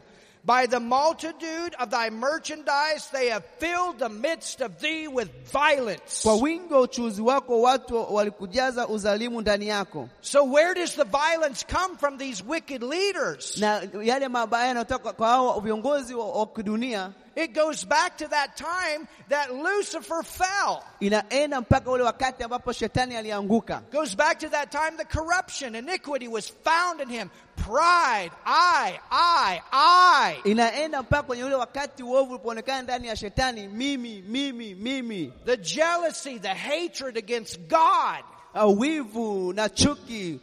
[0.45, 6.21] By the multitude of thy merchandise they have filled the midst of thee with violence.
[6.23, 11.65] Kwa wingi wa uchuzi wako watu walikujaza uzalimu ndani yako, So where does the violence
[11.65, 13.58] come from these wicked leaders?
[13.58, 18.56] na yale mabaya yanayotoka kwa hao viongozi wa, wa kidunia It goes back to that
[18.58, 20.82] time that Lucifer fell.
[20.99, 26.28] inaenda mpaka ule wakati ambapo shetani alianguka, Goes back to that time the corruption, iniquity
[26.28, 27.30] was found in him.
[27.69, 30.36] Pride, I, I, I.
[30.43, 36.39] inaenda mpaka kwenye ule wakati uovu ulipoonekana ndani ya shetani, mimi mimi mimi, The jealousy,
[36.39, 38.23] the hatred against God.
[38.55, 40.39] uh, wivu na chuki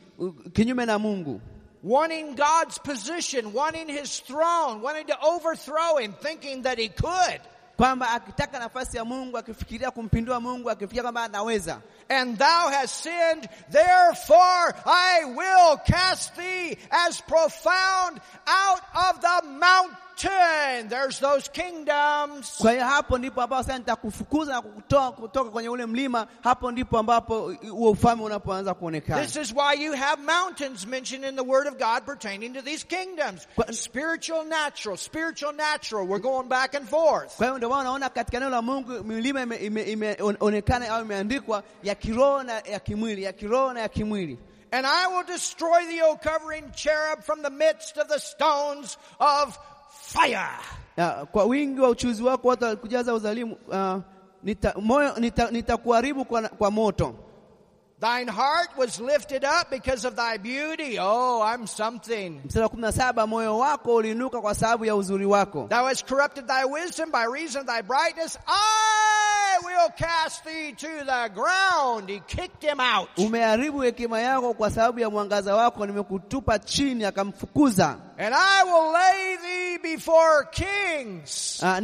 [0.52, 1.40] kinyume na Mungu,
[1.84, 7.40] wanting God's position, wanting his throne, wanting to overthrow him, thinking that he could.
[7.76, 13.48] Kwamba akitaka nafasi ya Mungu, akifikiria kumpindua Mungu, akifikiria kwamba anaweza And thou hast sinned,
[13.70, 19.96] therefore I will cast thee as profound out of the mountain.
[20.88, 22.56] There's those kingdoms.
[22.58, 26.26] Kwa hiyo hapo ndipo ambapo sasa nitakufukuza na kukutoa kutoka kwenye ule mlima.
[26.42, 29.22] Hapo ndipo ambapo huo ufalme unapoanza kuonekana.
[29.26, 32.86] This is why you have mountains mentioned in the Word of God pertaining to these
[32.86, 33.46] kingdoms.
[33.70, 36.06] Spiritual, natural, spiritual, natural.
[36.06, 37.36] We're going back and forth.
[37.36, 42.52] Kwa hiyo ndio unaona katika neno la Mungu milima imeonekana au imeandikwa ya kiroho na
[42.52, 44.38] ya kimwili, ya kiroho na ya kimwili.
[44.72, 49.58] And I will destroy the O covering cherub from the midst of the stones of
[50.02, 50.48] fire.
[51.32, 53.56] Kwa wingi wa uchuzi wako watu walikujaza uzalimu.
[53.68, 53.96] Uh,
[54.42, 57.14] nita, moyo nita- nitakuharibu kwa, kwa moto.
[58.00, 60.98] Thine heart was lifted up because of thy beauty.
[60.98, 62.40] Oh, I'm something.
[62.44, 65.66] Mstari wa kumi na moyo wako uliinuka kwa sababu ya uzuri wako.
[65.70, 68.38] Thou hast corrupted thy wisdom by reason of thy brightness.
[68.46, 72.10] I will cast thee to the ground.
[72.10, 73.08] He kicked him out.
[73.18, 77.96] Umeharibu hekima yako kwa sababu ya mwangaza wako, nimekutupa chini, akamfukuza.
[78.18, 81.60] And I will lay thee before kings.
[81.62, 81.80] Ah,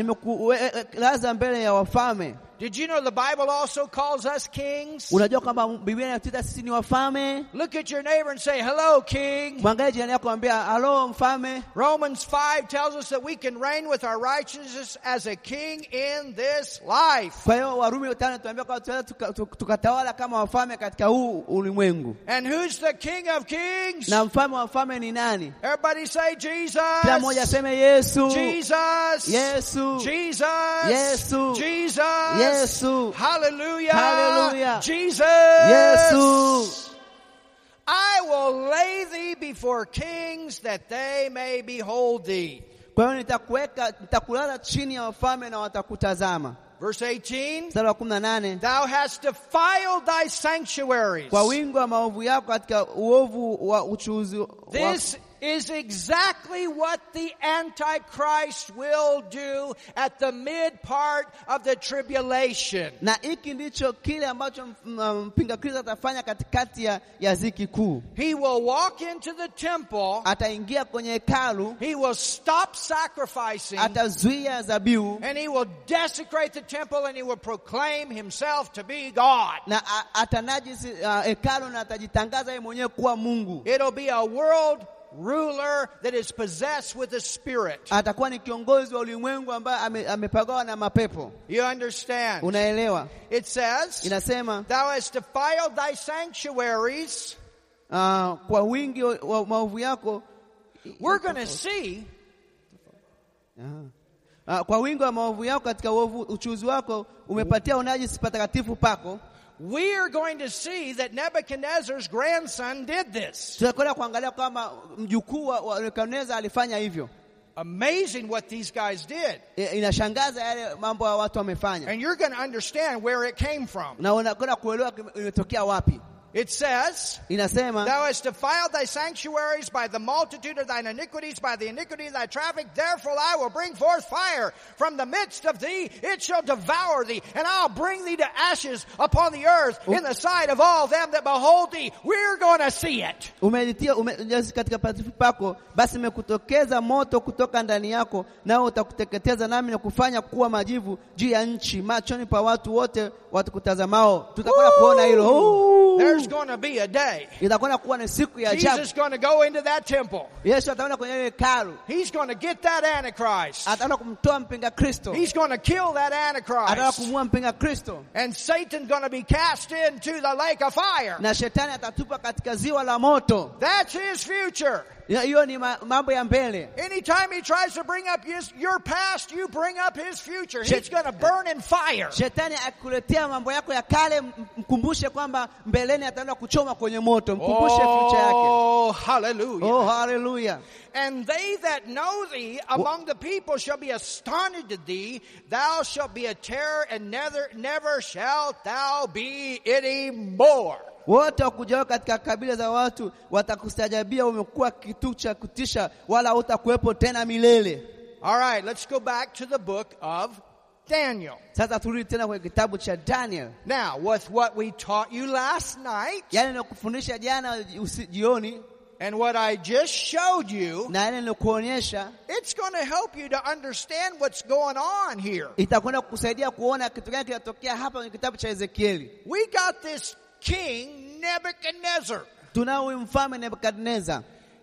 [1.35, 2.35] mbele ya wafalme.
[2.59, 5.11] Did you know the Bible also calls us kings?
[5.11, 7.45] Unajua kwamba Biblia inatuita sisi ni wafalme.
[7.53, 9.59] Look at your neighbor and say, hello, king.
[9.63, 11.63] Mwangalie jirani yako, ambia halo mfalme.
[11.75, 16.35] Romans 5 tells us that we can reign with our righteousness as a king in
[16.35, 17.35] this life.
[17.45, 22.17] Kwa hiyo Warumi tano tuambia kwamba tunaweza tuka- tuka- tukatawala kama wafalme katika huu ulimwengu.
[22.27, 24.09] And who's the king of kings?
[24.09, 25.53] Na mfalme wa wafalme ni nani?
[25.63, 26.83] Everybody say Jesus.
[27.03, 29.29] Kila mmoja aseme Yesu, Jesus.
[29.29, 30.49] Yesu, Jesus.
[30.91, 31.55] Yesu.
[31.55, 32.05] Jesus.
[32.41, 33.93] Yesu, Hallelujah.
[33.93, 34.81] Hallelujah.
[34.83, 35.21] Jesus.
[35.71, 36.89] Yesu.
[37.87, 42.63] I will lay thee before kings that they may behold thee.
[42.95, 46.55] Kwa hiyo nitakuweka, nitakulaza chini ya wafalme na watakutazama.
[46.81, 47.67] Verse 18.
[47.69, 51.31] Mstari wa kumi na nane Thou hast defiled thy sanctuaries.
[51.31, 54.71] kwa wingi wa maovu yako katika uovu wa uchuzi wako.
[54.73, 62.93] This is exactly what the Antichrist will do at the mid part of the tribulation.
[63.01, 68.03] na hiki ndicho kile ambacho m- m- mpinga Kristo atafanya katikati ya, ya ziki kuu.
[68.17, 70.23] He will walk into the temple.
[70.25, 73.79] Ataingia kwenye hekalu, He will stop sacrificing.
[73.79, 79.11] atazuia zabihu And he will desecrate the temple and he will proclaim himself to be
[79.11, 79.61] God.
[79.67, 79.83] na
[80.15, 83.63] atanajisi uh, hekalu na atajitangaza yeye mwenyewe kuwa Mungu.
[83.69, 84.87] It'll be a world
[85.19, 87.81] ruler that is possessed with the spirit.
[87.91, 91.33] Atakuwa ni kiongozi wa ulimwengu ambaye amepagawa na mapepo.
[91.49, 92.45] You understand?
[92.45, 93.09] Unaelewa?
[93.31, 97.37] It says, Inasema Thou hast defiled thy sanctuaries.
[97.91, 100.23] uh, kwa wingi wa, wa maovu yako
[101.01, 102.05] We're going to see
[104.49, 109.19] uh, kwa wingi wa maovu yako katika uovu uchuzi wako umepatia unajisi patakatifu pako.
[109.63, 113.57] We are going to see that Nebuchadnezzar's grandson did this.
[113.59, 117.09] Tutakwenda kuangalia kwamba mjukuu wa wa Nebukadneza alifanya hivyo.
[117.57, 119.41] Amazing what these guys did.
[119.73, 123.97] Inashangaza yale mambo ya watu wamefanya, And you're going to understand where it came from.
[123.99, 126.01] na unakwenda kuelewa imetokea wapi.
[126.35, 131.57] It says, Inasema Thou hast defiled thy sanctuaries by the multitude of thine iniquities, by
[131.57, 132.67] the iniquity of thy traffic.
[132.75, 135.91] Therefore I will bring forth fire from the midst of thee.
[136.03, 140.15] It shall devour thee, and I'll bring thee to ashes upon the earth in the
[140.15, 141.93] sight of all them that behold thee.
[142.03, 143.33] We're going to see it.
[143.43, 143.95] umelitia
[144.55, 150.99] katika patakatifu pako, basi nimekutokeza moto kutoka ndani yako, nao utakuteketeza, nami nakufanya kuwa majivu
[151.17, 154.33] juu ya nchi, machoni pa watu wote watakutazamao.
[154.35, 155.25] Tutakwenda kuona hilo.
[156.23, 157.29] There's going to be a day.
[157.41, 158.77] Itakwenda kuwa ni siku ya ajabu.
[158.77, 160.29] Jesus is going to go into that temple.
[160.45, 163.69] Yesu ataenda kwenye hekalu, He's going to get that Antichrist.
[163.69, 166.99] ataenda kumtoa mpinga Kristo, He's going to kill that ataenda Antichrist.
[167.01, 171.17] kumua mpinga Kristo, And Satan's going to be cast into the lake of fire.
[171.21, 173.55] na shetani atatupa katika ziwa la moto.
[173.61, 174.85] That's his future.
[175.09, 179.33] Ya- hiyo ni mambo ya mbele Anytime he tries to bring up his, your past,
[179.33, 180.63] you bring up his future.
[180.65, 182.09] He's going to burn in fire.
[182.11, 184.21] shetani akikuletea mambo yako ya kale
[184.57, 189.71] mkumbushe kwamba mbeleni ataenda kuchoma kwenye moto mkumbushe future yake Oh, hallelujah.
[189.75, 190.59] oh haleluya
[190.95, 195.21] And they that know thee among the people shall be astonished at thee.
[195.49, 200.77] Thou shalt be a terror, and never, never shalt thou be any more.
[201.07, 207.83] wote wakujao katika kabila za watu watakustajabia umekuwa kitu cha kutisha wala hutakuwepo tena milele
[208.23, 210.31] All right, let's go back to the book of
[210.89, 211.35] Daniel.
[211.53, 216.25] sasa turudi tena kwenye kitabu cha daniel Now, with what we taught you last night
[216.33, 217.63] yale nilokufundisha jana
[218.11, 218.61] jioni
[219.03, 223.51] and what I just showed you, na yale nilokuonyesha it's going to help you to
[223.53, 225.49] understand what's going on here.
[225.57, 230.89] itakwenda kukusaidia kuona kitu gani kinatokea hapa kwenye kitabu cha ezekieli We got this king
[231.21, 232.21] Nebuchadnezzar.
[232.53, 234.23] tunao mfalme nebukadnezar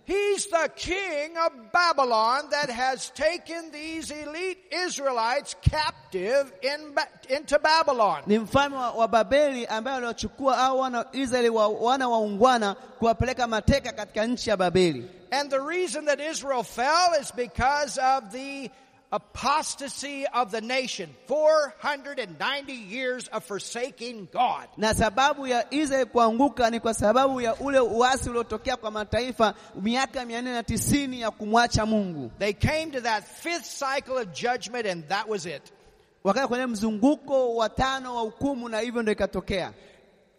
[0.10, 7.60] He's the king of Babylon that has taken these elite Israelites captive in, Ba- into
[7.60, 8.24] Babylon.
[8.28, 14.49] ni mfalme wa, babeli ambaye aliochukua au wana israeli wana waungwana kuwapeleka mateka katika nchi
[14.49, 18.72] ya babeli And the reason that Israel fell is because of the
[19.12, 21.10] apostasy of the nation.
[21.28, 24.68] 490 years of forsaking God.
[24.78, 30.26] na sababu ya Israeli kuanguka ni kwa sababu ya ule uasi uliotokea kwa mataifa miaka
[30.26, 32.32] mia nne na tisini ya kumwacha Mungu.
[32.39, 35.74] They came to that fifth cycle of judgment and that was it.
[36.24, 39.74] Wakaja kwenye mzunguko wa tano wa hukumu, na hivyo ndio ikatokea.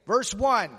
[0.07, 0.71] Verse 1.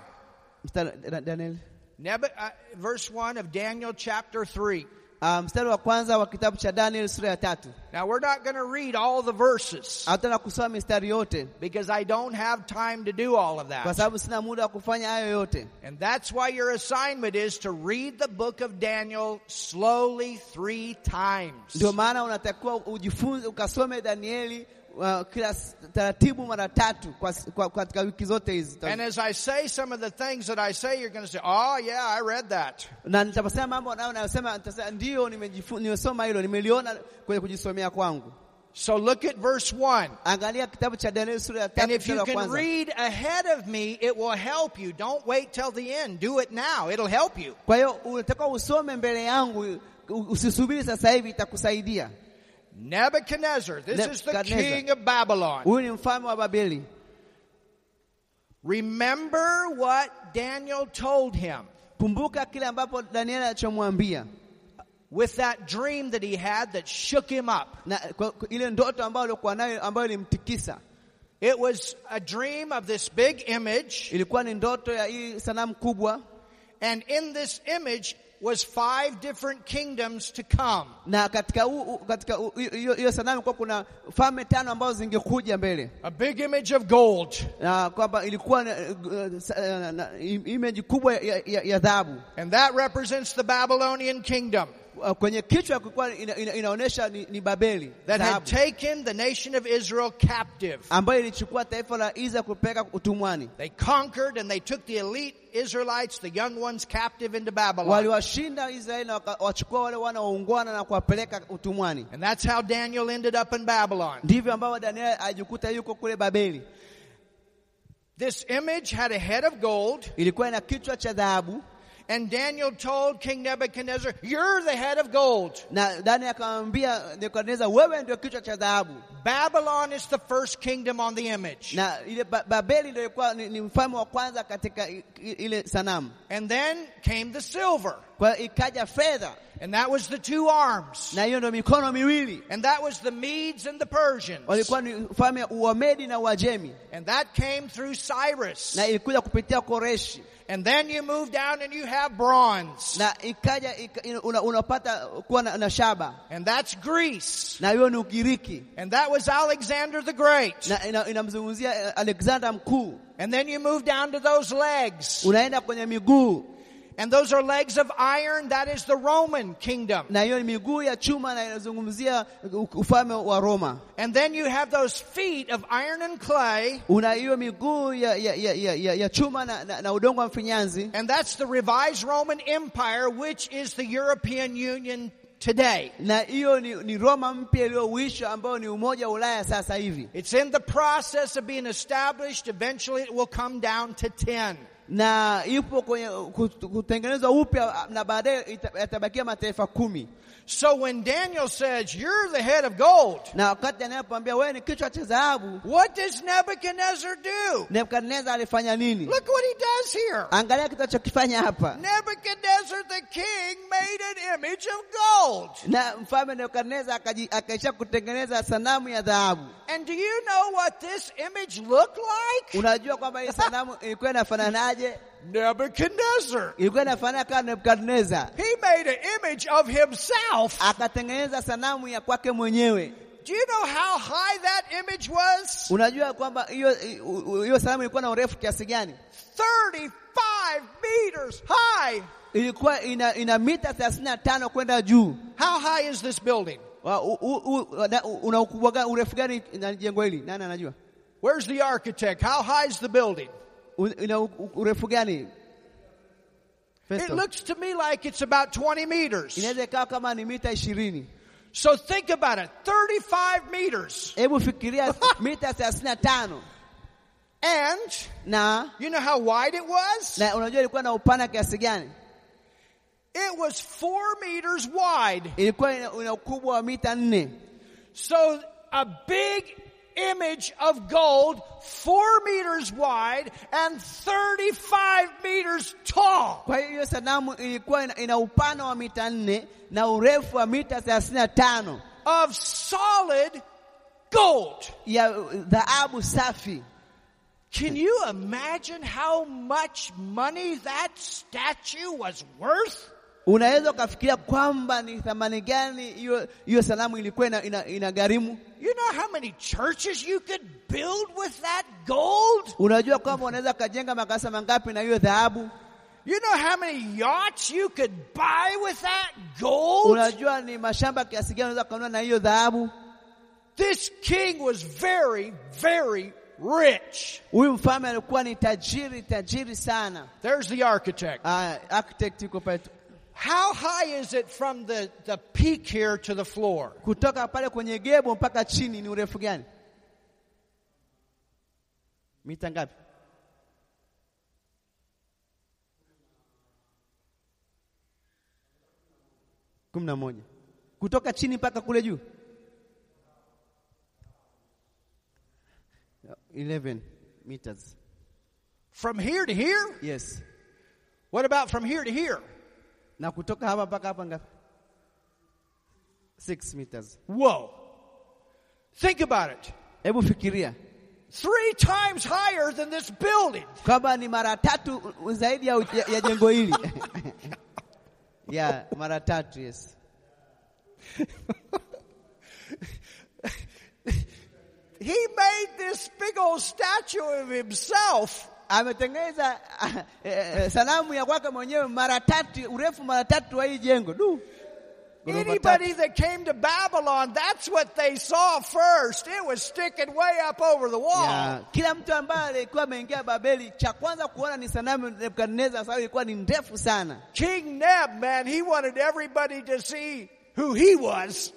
[0.64, 1.56] Mstari, Da- Daniel,
[2.00, 4.86] Nebu- uh, verse 1 of Daniel chapter 3.
[5.24, 7.68] Ah, mstari wa kwanza wa kitabu cha Daniel sura ya tatu.
[7.92, 10.04] Now we're not going to read all the verses
[10.38, 13.96] kusoma mistari yote because I don't have time to do all of kwa that.
[13.96, 15.66] sababu sina muda wa kufanya hayo yote.
[15.84, 21.74] And that's why your assignment is to read the book of Daniel slowly three times.
[21.74, 24.66] Ndio maana unatakiwa ujifunze ukasome Danieli
[24.96, 25.54] uh, kila
[25.94, 28.78] taratibu mara tatu kwa, s- kwa, katika wiki zote hizi.
[28.86, 31.40] And as I say some of the things that I say, you're going to say,
[31.44, 32.86] oh yeah, I read that.
[33.04, 35.28] na nitaposema mambo nayo nayosema nitasema ndio
[35.78, 36.94] nimesoma hilo nimeliona
[37.26, 38.32] kwenye kujisomea kwangu
[38.74, 40.08] So look at verse 1.
[40.24, 44.16] angalia kitabu cha danieli sura ya And if you can read ahead of me, it
[44.16, 44.92] will help you.
[44.92, 46.20] Don't wait till the end.
[46.20, 46.90] Do it now.
[46.90, 47.54] It'll help you.
[47.66, 49.78] kwa hiyo unatakiwa usome mbele yangu
[50.28, 52.10] usisubiri sasa hivi itakusaidia
[52.76, 55.64] Nebuchadnezzar, this is the king of Babylon.
[55.64, 56.82] huyu ni mfalme wa babeli.
[58.64, 61.60] Remember what Daniel told him.
[62.00, 64.26] Kumbuka kile ambapo danieli alichomwambia.
[65.10, 67.68] With that dream that he had that shook him up.
[67.86, 70.78] na kwa, kwa ile ndoto ambayo alikuwa nayo ambayo ilimtikisa.
[71.40, 76.20] It was a dream of this big image, ilikuwa ni ndoto ya hii sanamu kubwa.
[76.80, 80.90] And in this image was five different kingdoms to come.
[81.06, 81.64] na katika
[82.08, 82.38] katika
[82.96, 83.84] hiyo sanamu ilikuwa kuna
[84.16, 85.90] falme tano ambazo zingekuja mbele.
[86.02, 88.74] A big image of gold, na kwamba ilikuwa na,
[89.40, 92.20] sa- na, na, image kubwa ya, dhahabu.
[92.36, 97.40] And that represents the Babylonian kingdom Uh, kwenye kichwa kulikuwa ina, ina, inaonyesha ni, ni
[97.40, 100.78] Babeli that had taken the nation of Israel captive.
[100.90, 103.48] ambayo ilichukua taifa la Israeli kupeleka utumwani.
[103.56, 107.88] They conquered and they took the elite Israelites, the young ones, captive into Babylon.
[107.90, 112.06] Waliwashinda Israeli na wachukua wale na kuwapeleka utumwani.
[112.12, 114.18] And that's how Daniel ended up in Babylon.
[114.24, 116.62] Ndivyo Danieli ajikuta yuko kule Babeli.
[118.18, 121.62] This image had a head of gold, Ilikuwa ina kichwa cha dhahabu
[122.08, 125.64] and Daniel told King Nebuchadnezzar, You're the head of gold.
[129.24, 131.74] Babylon is the first kingdom on the image.
[131.76, 136.10] Na ile Babeli ndio ilikuwa ni, ni mfalme wa kwanza katika i- i- ile sanamu.
[136.30, 141.12] And then came the silver, Kwa ikaja fedha, and that was the two arms.
[141.14, 142.42] na hiyo ndio mikono miwili.
[142.50, 144.42] And that was the Medes and the Persians.
[144.48, 148.76] Walikuwa ni ufalme wa Medi na Uajemi, And that came through Cyrus.
[148.76, 150.22] na ilikuja kupitia Koreshi.
[150.48, 152.98] And then you move down and you have bronze.
[152.98, 157.56] na ikaja ika, ina- una, unapata kuwa na, na shaba And that's Greece.
[157.60, 160.68] na hiyo ni Ugiriki And that was Alexander the Great.
[160.68, 162.98] na inamzungumzia eh, Alexander mkuu.
[163.18, 165.24] And then you move down to those legs.
[165.24, 166.44] Unaenda kwenye miguu
[166.98, 168.50] And those are legs of iron.
[168.50, 170.06] That is the Roman kingdom.
[170.10, 172.26] na hiyo ni miguu ya chuma na inazungumzia
[172.74, 173.80] ufalme wa Roma.
[173.98, 176.82] And then you have those feet of iron and clay.
[176.88, 180.26] Una hiyo miguu ya, ya, ya, ya, ya, ya chuma na, na, na udongo wa
[180.28, 185.10] mfinyanzi And that's the revised Roman Empire, which is the European Union
[185.44, 185.90] today.
[185.98, 190.32] na hiyo ni, ni Roma mpya iliyouishwa ambayo ni umoja wa Ulaya sasa hivi, It's
[190.32, 192.48] in the process of being established.
[192.48, 194.54] Eventually it will come down to 10.
[194.88, 200.08] na ipo kwenye kut- kutengenezwa upya na baadaye yatabakia mataifa kumi.
[200.52, 204.90] So when Daniel says, You're the head of gold, Na wakati anayepoambia wewe ni kichwa
[204.90, 207.66] cha dhahabu, what does Nebuchadnezzar do?
[207.70, 209.06] Nebukadneza alifanya nini?
[209.06, 210.26] Look what he does here.
[210.30, 211.76] Angalia kitu alichokifanya hapa.
[211.80, 215.50] Nebuchadnezzar the king made an image of gold.
[215.66, 219.46] Na mfalme Nebukadneza akaji- akaisha kutengeneza sanamu ya dhahabu.
[219.74, 222.58] And do you know what this image looked like?
[222.58, 224.98] Unajua kwamba hii sanamu ilikuwa inafananaje?
[225.32, 226.54] Nebuchadnezzar.
[226.56, 227.56] Ilikuwa inafanana kama.
[228.76, 230.58] Made an image of himself.
[230.62, 232.92] Akatengeneza sanamu ya kwake mwenyewe.
[233.26, 235.70] Do you know how high that image was?
[235.70, 236.74] Unajua kwamba hiyo
[237.44, 238.94] hiyo sanamu ilikuwa na urefu kiasi gani?
[239.72, 239.90] 35
[240.82, 242.02] meters high.
[242.32, 245.16] Ilikuwa ina, ina mita 35 kwenda juu.
[245.38, 246.58] How high is this building?
[248.22, 250.20] Una ukubwa urefu gani na jengo hili?
[250.20, 250.72] Nani anajua?
[251.22, 252.22] Where's the architect?
[252.22, 253.28] How high is the building?
[253.78, 255.28] U- Ina u- u- urefu gani?
[257.00, 259.36] It looks to me like it's about 20 meters.
[259.38, 261.06] Inaweza kama ni mita ishirini.
[261.52, 264.12] So think about it 35 meters.
[264.16, 266.40] Hebu fikiria mita 35
[267.42, 270.18] And na you know how wide it was?
[270.18, 271.90] na unajua ilikuwa na upana kiasi gani?
[273.14, 275.30] It was four meters wide.
[275.36, 277.28] Ilikuwa ina, ina ukubwa wa mita nne.
[277.92, 278.40] So
[278.72, 279.44] a big
[279.96, 286.42] image of gold, four meters wide and 35 meters tall.
[286.46, 292.36] Kwa hiyo sanamu ilikuwa ina upana wa mita nne na urefu wa mita 35 of
[292.36, 293.42] solid
[294.12, 294.64] gold.
[294.86, 296.62] ya dhahabu safi.
[297.52, 302.90] Can you imagine how much money that statue was worth?
[303.26, 308.38] Unaweza ukafikiria kwamba ni thamani gani hiyo hiyo sanamu ilikuwa ina, ina, ina gharimu.
[308.60, 312.54] You know how many churches you could build with that gold?
[312.58, 313.54] Unajua kwamba unaweza
[313.94, 315.50] makanisa mangapi na hiyo dhahabu?
[316.06, 319.90] You know how many yachts you could buy with that gold?
[319.90, 322.70] Unajua ni mashamba kiasi gani unaweza kununua na hiyo dhahabu?
[323.56, 326.12] This king was very, very
[326.60, 327.20] rich.
[327.30, 330.08] Huyu mfalme alikuwa ni tajiri tajiri sana.
[330.22, 331.20] There's the architect.
[331.24, 332.60] Ah, architect yuko pale.
[333.22, 336.72] How high is it from the, the peak here to the floor?
[336.84, 339.44] Kutoka pale kwenye gebo mpaka chini ni urefu gani?
[342.24, 342.74] Mita ngapi?
[349.72, 350.22] kumi na moja.
[350.80, 351.98] Kutoka chini mpaka kule juu
[356.34, 356.80] 11
[357.24, 357.76] meters.
[358.70, 359.78] From here to here?
[359.82, 360.20] Yes.
[361.10, 362.20] What about from here to here?
[362.98, 364.26] Na kutoka hapa mpaka hapa ngapi?
[366.18, 366.98] 6 meters.
[367.08, 367.50] Whoa.
[368.80, 369.52] Think about it.
[369.82, 370.54] Hebu fikiria
[371.10, 373.44] Three times higher than this building.
[373.64, 376.54] kwamba ni mara tatu zaidi ya, ya, jengo hili
[378.36, 379.40] ya mara tatu.
[379.40, 379.76] Yes.
[384.80, 388.28] He made this big old statue of himself.
[388.52, 389.40] Ametengeneza
[390.04, 394.20] eh, eh, sanamu ya kwake mwenyewe mara tatu, urefu mara tatu wa hii jengo du.
[395.06, 399.08] Anybody that came to Babylon, that's what they saw first.
[399.08, 401.44] It was sticking way up over the wall.
[401.52, 406.04] Kila mtu ambaye alikuwa ameingia Babeli, cha kwanza kuona ni sanamu ya Nebukadneza, sababu ilikuwa
[406.04, 406.96] ni ndefu sana.
[407.12, 411.32] King Neb, man, he wanted everybody to see who he was.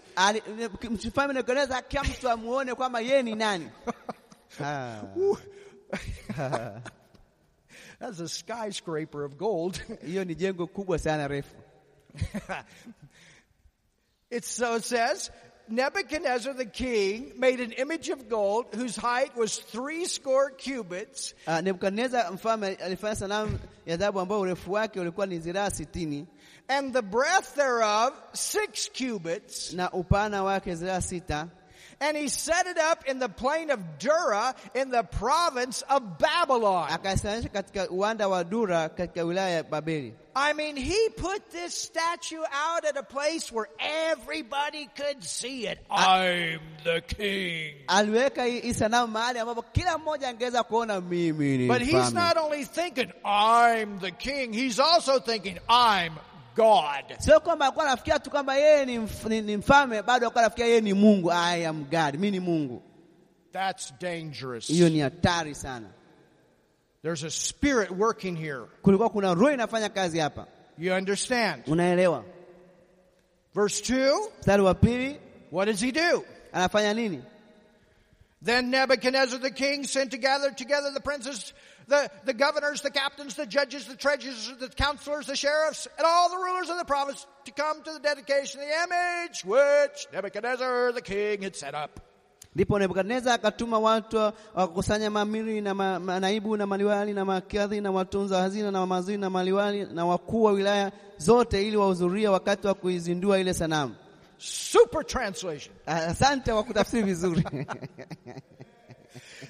[1.05, 3.69] Mfalme Nebukadneza kila mtu amuone kwamba yeye ni nani.
[8.01, 8.05] Ah.
[8.05, 9.81] That's a skyscraper of gold.
[10.05, 11.55] Hiyo ni jengo kubwa sana refu.
[14.31, 15.29] It's so it says,
[15.69, 21.61] Nebuchadnezzar the king made an image of gold whose height was three score cubits Uh,
[21.61, 26.27] Nebukadneza mfalme alifanya sanamu ya dhahabu ambayo urefu wake ulikuwa ni
[26.67, 29.73] and the breadth thereof six cubits.
[29.73, 31.47] na upana wake ziraa sita
[32.01, 36.89] And he set it up in the plain of Dura in the province of Babylon.
[36.89, 40.13] akaisimamisha katika uwanda wa Dura katika wilaya ya Babeli.
[40.37, 45.79] I mean, he put this statue out at a place where everybody could see it.
[45.89, 47.75] I'm the king.
[47.87, 52.37] Aliweka hii hii sanamu mahali ambapo kila mmoja angeweza kuona mimi ni But he's not
[52.37, 56.13] only thinking, I'm the king, he's also thinking, I'm
[56.55, 57.17] God.
[57.19, 58.97] Sio kwamba alikuwa anafikiria tu kwamba yeye ni,
[59.29, 61.31] ni, ni mfalme, bado alikuwa anafikiria yeye ni Mungu.
[61.31, 62.81] I am God, mimi ni Mungu.
[63.51, 64.67] That's dangerous.
[64.67, 65.87] Hiyo ni hatari sana.
[67.03, 68.61] There's a spirit working here.
[68.81, 70.47] Kulikuwa kuna roho inafanya kazi hapa,
[70.77, 71.63] You understand?
[71.67, 72.23] unaelewa?
[73.55, 75.19] Verse 2, Mstari wa pili
[75.51, 76.23] what does he do?
[76.53, 77.23] anafanya nini?
[78.45, 81.51] Then Nebuchadnezzar the king sent to gather together the princes
[81.87, 86.29] the, the governors, the captains, the judges, the treasurers, the counselors, the sheriffs, and all
[86.29, 90.91] the rulers of the province to come to the dedication of the image which Nebuchadnezzar
[90.93, 91.99] the king had set up.
[92.55, 94.17] Ndipo Nebukadneza akatuma watu
[94.55, 99.29] wakakusanya mamiri na ma, manaibu na maliwali na makadhi na watunza hazina na wamazini na
[99.29, 103.95] maliwali na wakuu wa wilaya zote ili wahudhuria wakati wa kuizindua ile sanamu.
[104.37, 105.73] Super translation.
[105.85, 107.43] Asante kwa kutafsiri vizuri.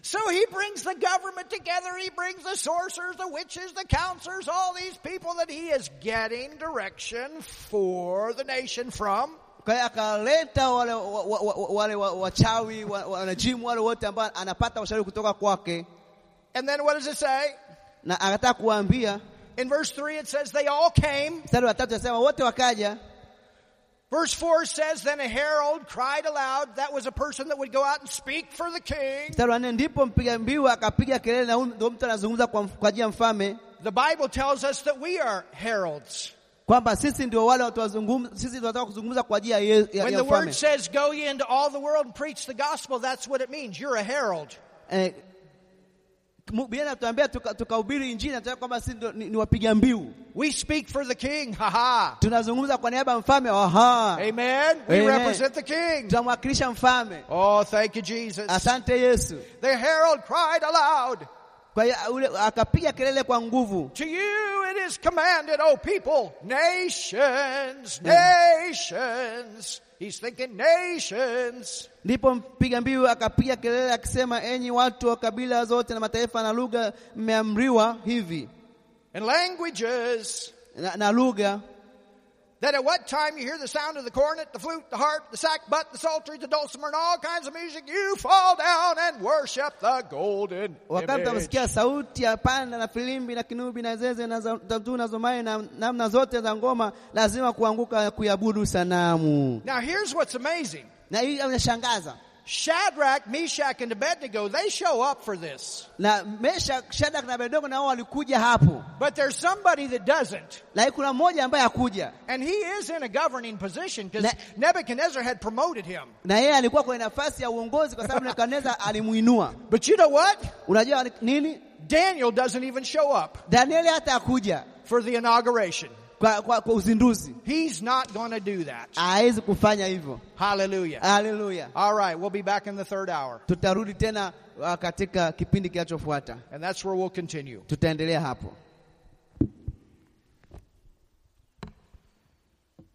[0.02, 4.74] So he brings the government together, he brings the sorcerers, the witches, the counselors, all
[4.76, 9.32] these people that he is getting direction for the nation from.
[9.66, 15.04] Kwa hiyo akaleta wale wa- wa- wa- wale wachawi wanajimu wale wote ambao anapata ushauri
[15.04, 15.86] kutoka kwake,
[16.54, 17.56] And then what does it say?
[18.04, 19.20] na akataka kuwaambia.
[19.58, 21.42] In verse 3 it says they all came.
[21.46, 22.98] Mstari wa tatu anasema wote wakaja.
[24.16, 26.76] Verse 4 says, Then a herald cried aloud.
[26.78, 29.30] That was a person that would go out and speak for the king.
[29.32, 32.90] Mstari wa nne ndipo mpiga mbiu akapiga kelele, na huyu ndio mtu anazungumza kwa, kwa
[32.90, 36.32] ajili ya mfalme The Bible tells us that we are heralds.
[36.66, 37.64] kwamba sisi ndio wale
[38.34, 41.46] sisi tunataka kuzungumza kwa ajili ya, ye- ya, When the word says, Go ye into
[41.50, 43.80] all the world and preach the gospel, that's what it means.
[43.80, 44.56] You're a herald.
[44.90, 45.12] Eh,
[46.52, 51.56] Biblia inatuambia tukahubiri injili, kwamba sisi ni, ni wapiga mbiu, We speak for the king.
[51.56, 52.18] Ha ha.
[52.20, 53.50] tunazungumza kwa niaba ya mfalme.
[53.50, 54.78] Aha, Amen.
[54.88, 55.08] We Amen.
[55.20, 56.08] represent the king.
[56.08, 57.24] tunamwakilisha mfalme.
[57.30, 58.46] Oh, thank you, Jesus.
[58.50, 59.36] Asante Yesu.
[59.62, 61.20] The herald cried aloud.
[61.76, 66.32] Kwa hiyo uh, ule akapiga kelele kwa nguvu, To you it is commanded, O people,
[66.44, 68.08] nations, mm.
[68.08, 69.82] nations.
[70.00, 71.90] He's thinking nations.
[72.06, 76.94] ndipo mpiga mbiu akapiga kelele akisema, enyi watu wa kabila zote na mataifa na lugha,
[77.16, 78.50] mmeamriwa hivi
[79.14, 81.60] And languages na, na lugha
[82.66, 85.30] that at what time you hear the sound of the cornet, the flute, the harp,
[85.32, 89.22] the sackbut, the psaltery, the dulcimer, and all kinds of music, you fall down and
[89.24, 94.58] worship the golden wakati sauti ya panda na filimbi na kinubi na zeze na za-
[94.68, 99.62] tatu na zomai na namna zote za ngoma, lazima kuanguka kuiabudu sanamu.
[99.66, 100.86] Now here's what's amazing.
[101.12, 102.14] Na hii inashangaza.
[102.46, 105.88] Shadrach, Meshach, and Abednego, they show up for this.
[105.98, 110.62] Na Mesha, Shadrach na Abednego nao walikuja hapo, But there's somebody that doesn't.
[110.76, 115.42] lakini kuna mmoja ambaye hakuja, And he is in a governing position because Nebuchadnezzar had
[115.42, 116.04] promoted him.
[116.24, 119.54] na yeye alikuwa kwenye nafasi ya uongozi kwa sababu Nebukadneza alimuinua.
[119.70, 120.38] But you know what?
[120.68, 121.62] Unajua nini?
[121.88, 125.92] Daniel doesn't even show up hata hakuja for the inauguration.
[126.20, 128.96] Kwa, kwa, kwa uzinduzi, He's not going to do that.
[128.96, 130.20] hawezi kufanya hivyo.
[130.36, 131.02] Hallelujah.
[131.02, 131.70] Haleluya!
[131.76, 133.40] All right, we'll be back in the third hour.
[133.48, 137.60] Tutarudi tena uh, katika kipindi kinachofuata, And that's where we'll continue.
[137.68, 138.54] tutaendelea hapo.